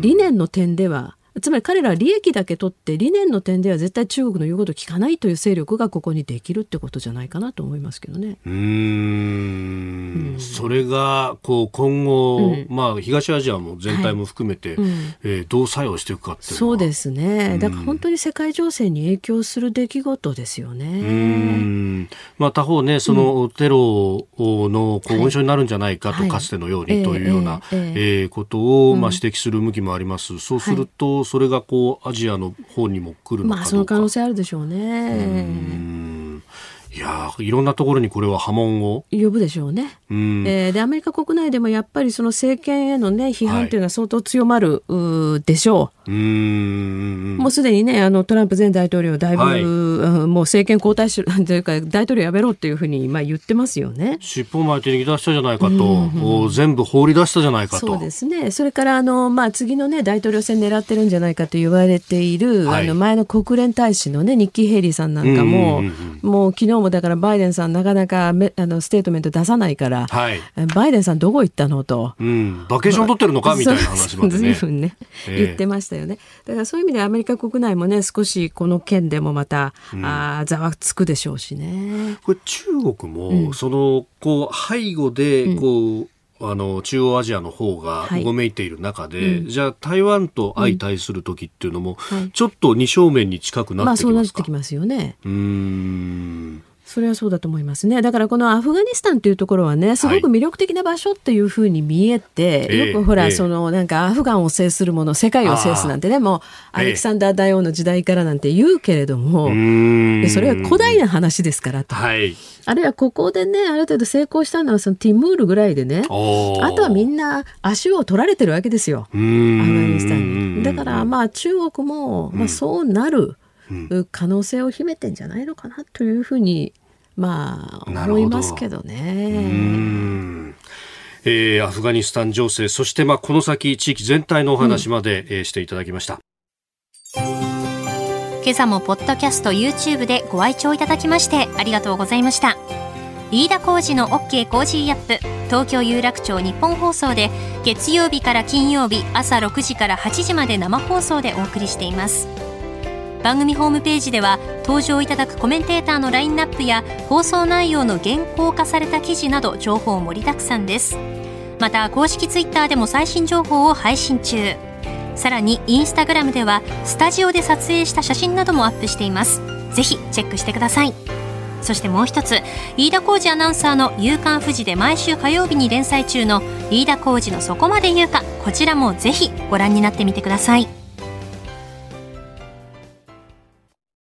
[0.00, 8.36] 理念の点ではつまり彼らは利益だけ取って理念の点では絶対中国の言うことを聞かないという勢力がここにできるってことじゃないかなと思いますけどね。
[8.46, 8.54] うん。
[8.54, 10.40] うん。
[10.40, 14.86] それがこう今後、うん、まあ、東アジアも全体も含めて、はい、
[15.24, 17.58] えー、どう作用していくかっていうそうですね。
[17.58, 20.86] だから本当に世界情勢に影響する出来事ですよね。
[20.86, 22.08] うん。
[22.38, 30.38] まあ、他方ねそのテロの温床になるんじゃないかと、はい、かつてのようにというような、えー、えー、ことを、まあ、指摘する向きもあります。
[30.38, 36.23] そうすると、それがこうアジアの方にも来るまあその可能性あるでしょうね。
[36.94, 39.98] いやいろんなところにこれは波紋を呼ぶでしょうね。
[40.10, 46.12] うん、えー、でアメリカ国内でもやっぱりその政権への、ね、批判というのは相当強まる、はい、でしょう。
[46.12, 54.18] うんもうすでにねあのトランプ前大統領だいぶ、はい、もう政権交代し というか大統領やめろっていうふうにまあ言ってますよね。
[54.20, 57.86] 尻尾巻いて逃げ出したじゃないかと、うんうん、全部放り出したじゃないかと。
[57.86, 58.50] そうですね。
[58.50, 65.92] それからあのまあ次のね大統領選狙ってるんじゃないかと言われている、はい、あの前の国連大使のねニッキー・ヘイリーさんなんかも、うんうん
[66.22, 70.40] うん、もう昨日もだからバイデンさんなかなかめあのステートメント出さないから、はい、
[70.74, 74.38] バイデンさんどこ行ったのと、うん、バケーション取ってるのかみたいな話までね。
[74.38, 74.96] 随分ね、
[75.28, 76.18] えー、言ってましたよね。
[76.46, 82.18] だからそういう意味でアメリカ国内もね少しこの件でもまた、うん、あざわつくでしょうしね。
[82.22, 82.66] これ中
[82.96, 86.08] 国も、うん、そのこう背後でこう、
[86.40, 91.96] あの中央アジアの方がうごめいている中で、はいうん、じゃあ台湾と相対する時っていうのも、
[92.32, 95.16] ちょっと二正面に近くなってきますか、まあ、そうなってきますよね。
[95.24, 98.02] うんそれはそうだと思いますね。
[98.02, 106.40] だからこのアフガニスタンというところはね、すごく魅力的な場所っていうふうに見えて、はい、よくほら、えー、そのなんかアフガンを制するもの、世界を制すなんてね、もう
[106.72, 111.94] アレキサンダー大王の時代からなんて言うけれども、えー、それは古代な話ですからと。
[111.94, 119.08] はい、あるいはここでね、ある程度成功したのはそのティムールぐらいでね、あとはみんな足を取られてるわけですよ。
[119.08, 120.62] アフガニスタンに。
[120.62, 123.36] だからまあ中国も、まあそうなる。
[124.10, 126.72] 可能性を秘めてんじゃないのかなというふうに
[127.16, 130.54] まあ思いますけどね。
[131.26, 136.18] えー、アフガニスタン情勢そしてまあこの先地域全体のお話まで、うん、えー、していただきました。
[138.44, 142.58] 今朝もポッドキャスト YouTube でご愛聴いただきましてありがとうございました。
[143.30, 147.30] 飯田浩司の OK Cozy up東京有楽町日本放送で
[147.64, 152.28] 月曜日から金曜日朝6時から8時まで生放送でお送りしています
[153.24, 160.98] 番組ホームページでは登場いただくコメンテーターのラインナップや放送内容の原稿化された記事など情報盛りだくさんです。
[161.58, 164.56] また公式ツイッターでも最新情報を配信中。
[165.16, 169.40] さらにインスタグラムではスタジオで撮影した写真などもアップしています。
[169.72, 170.92] ぜひチェックしてください。
[171.62, 172.42] そしてもう一つ
[172.76, 180.83] 飯田浩二アナウンサーの「夕刊富士」で毎週火曜日に連載中の飯田浩二の「そこまで言うか」こちらもぜひご覧になってみてください。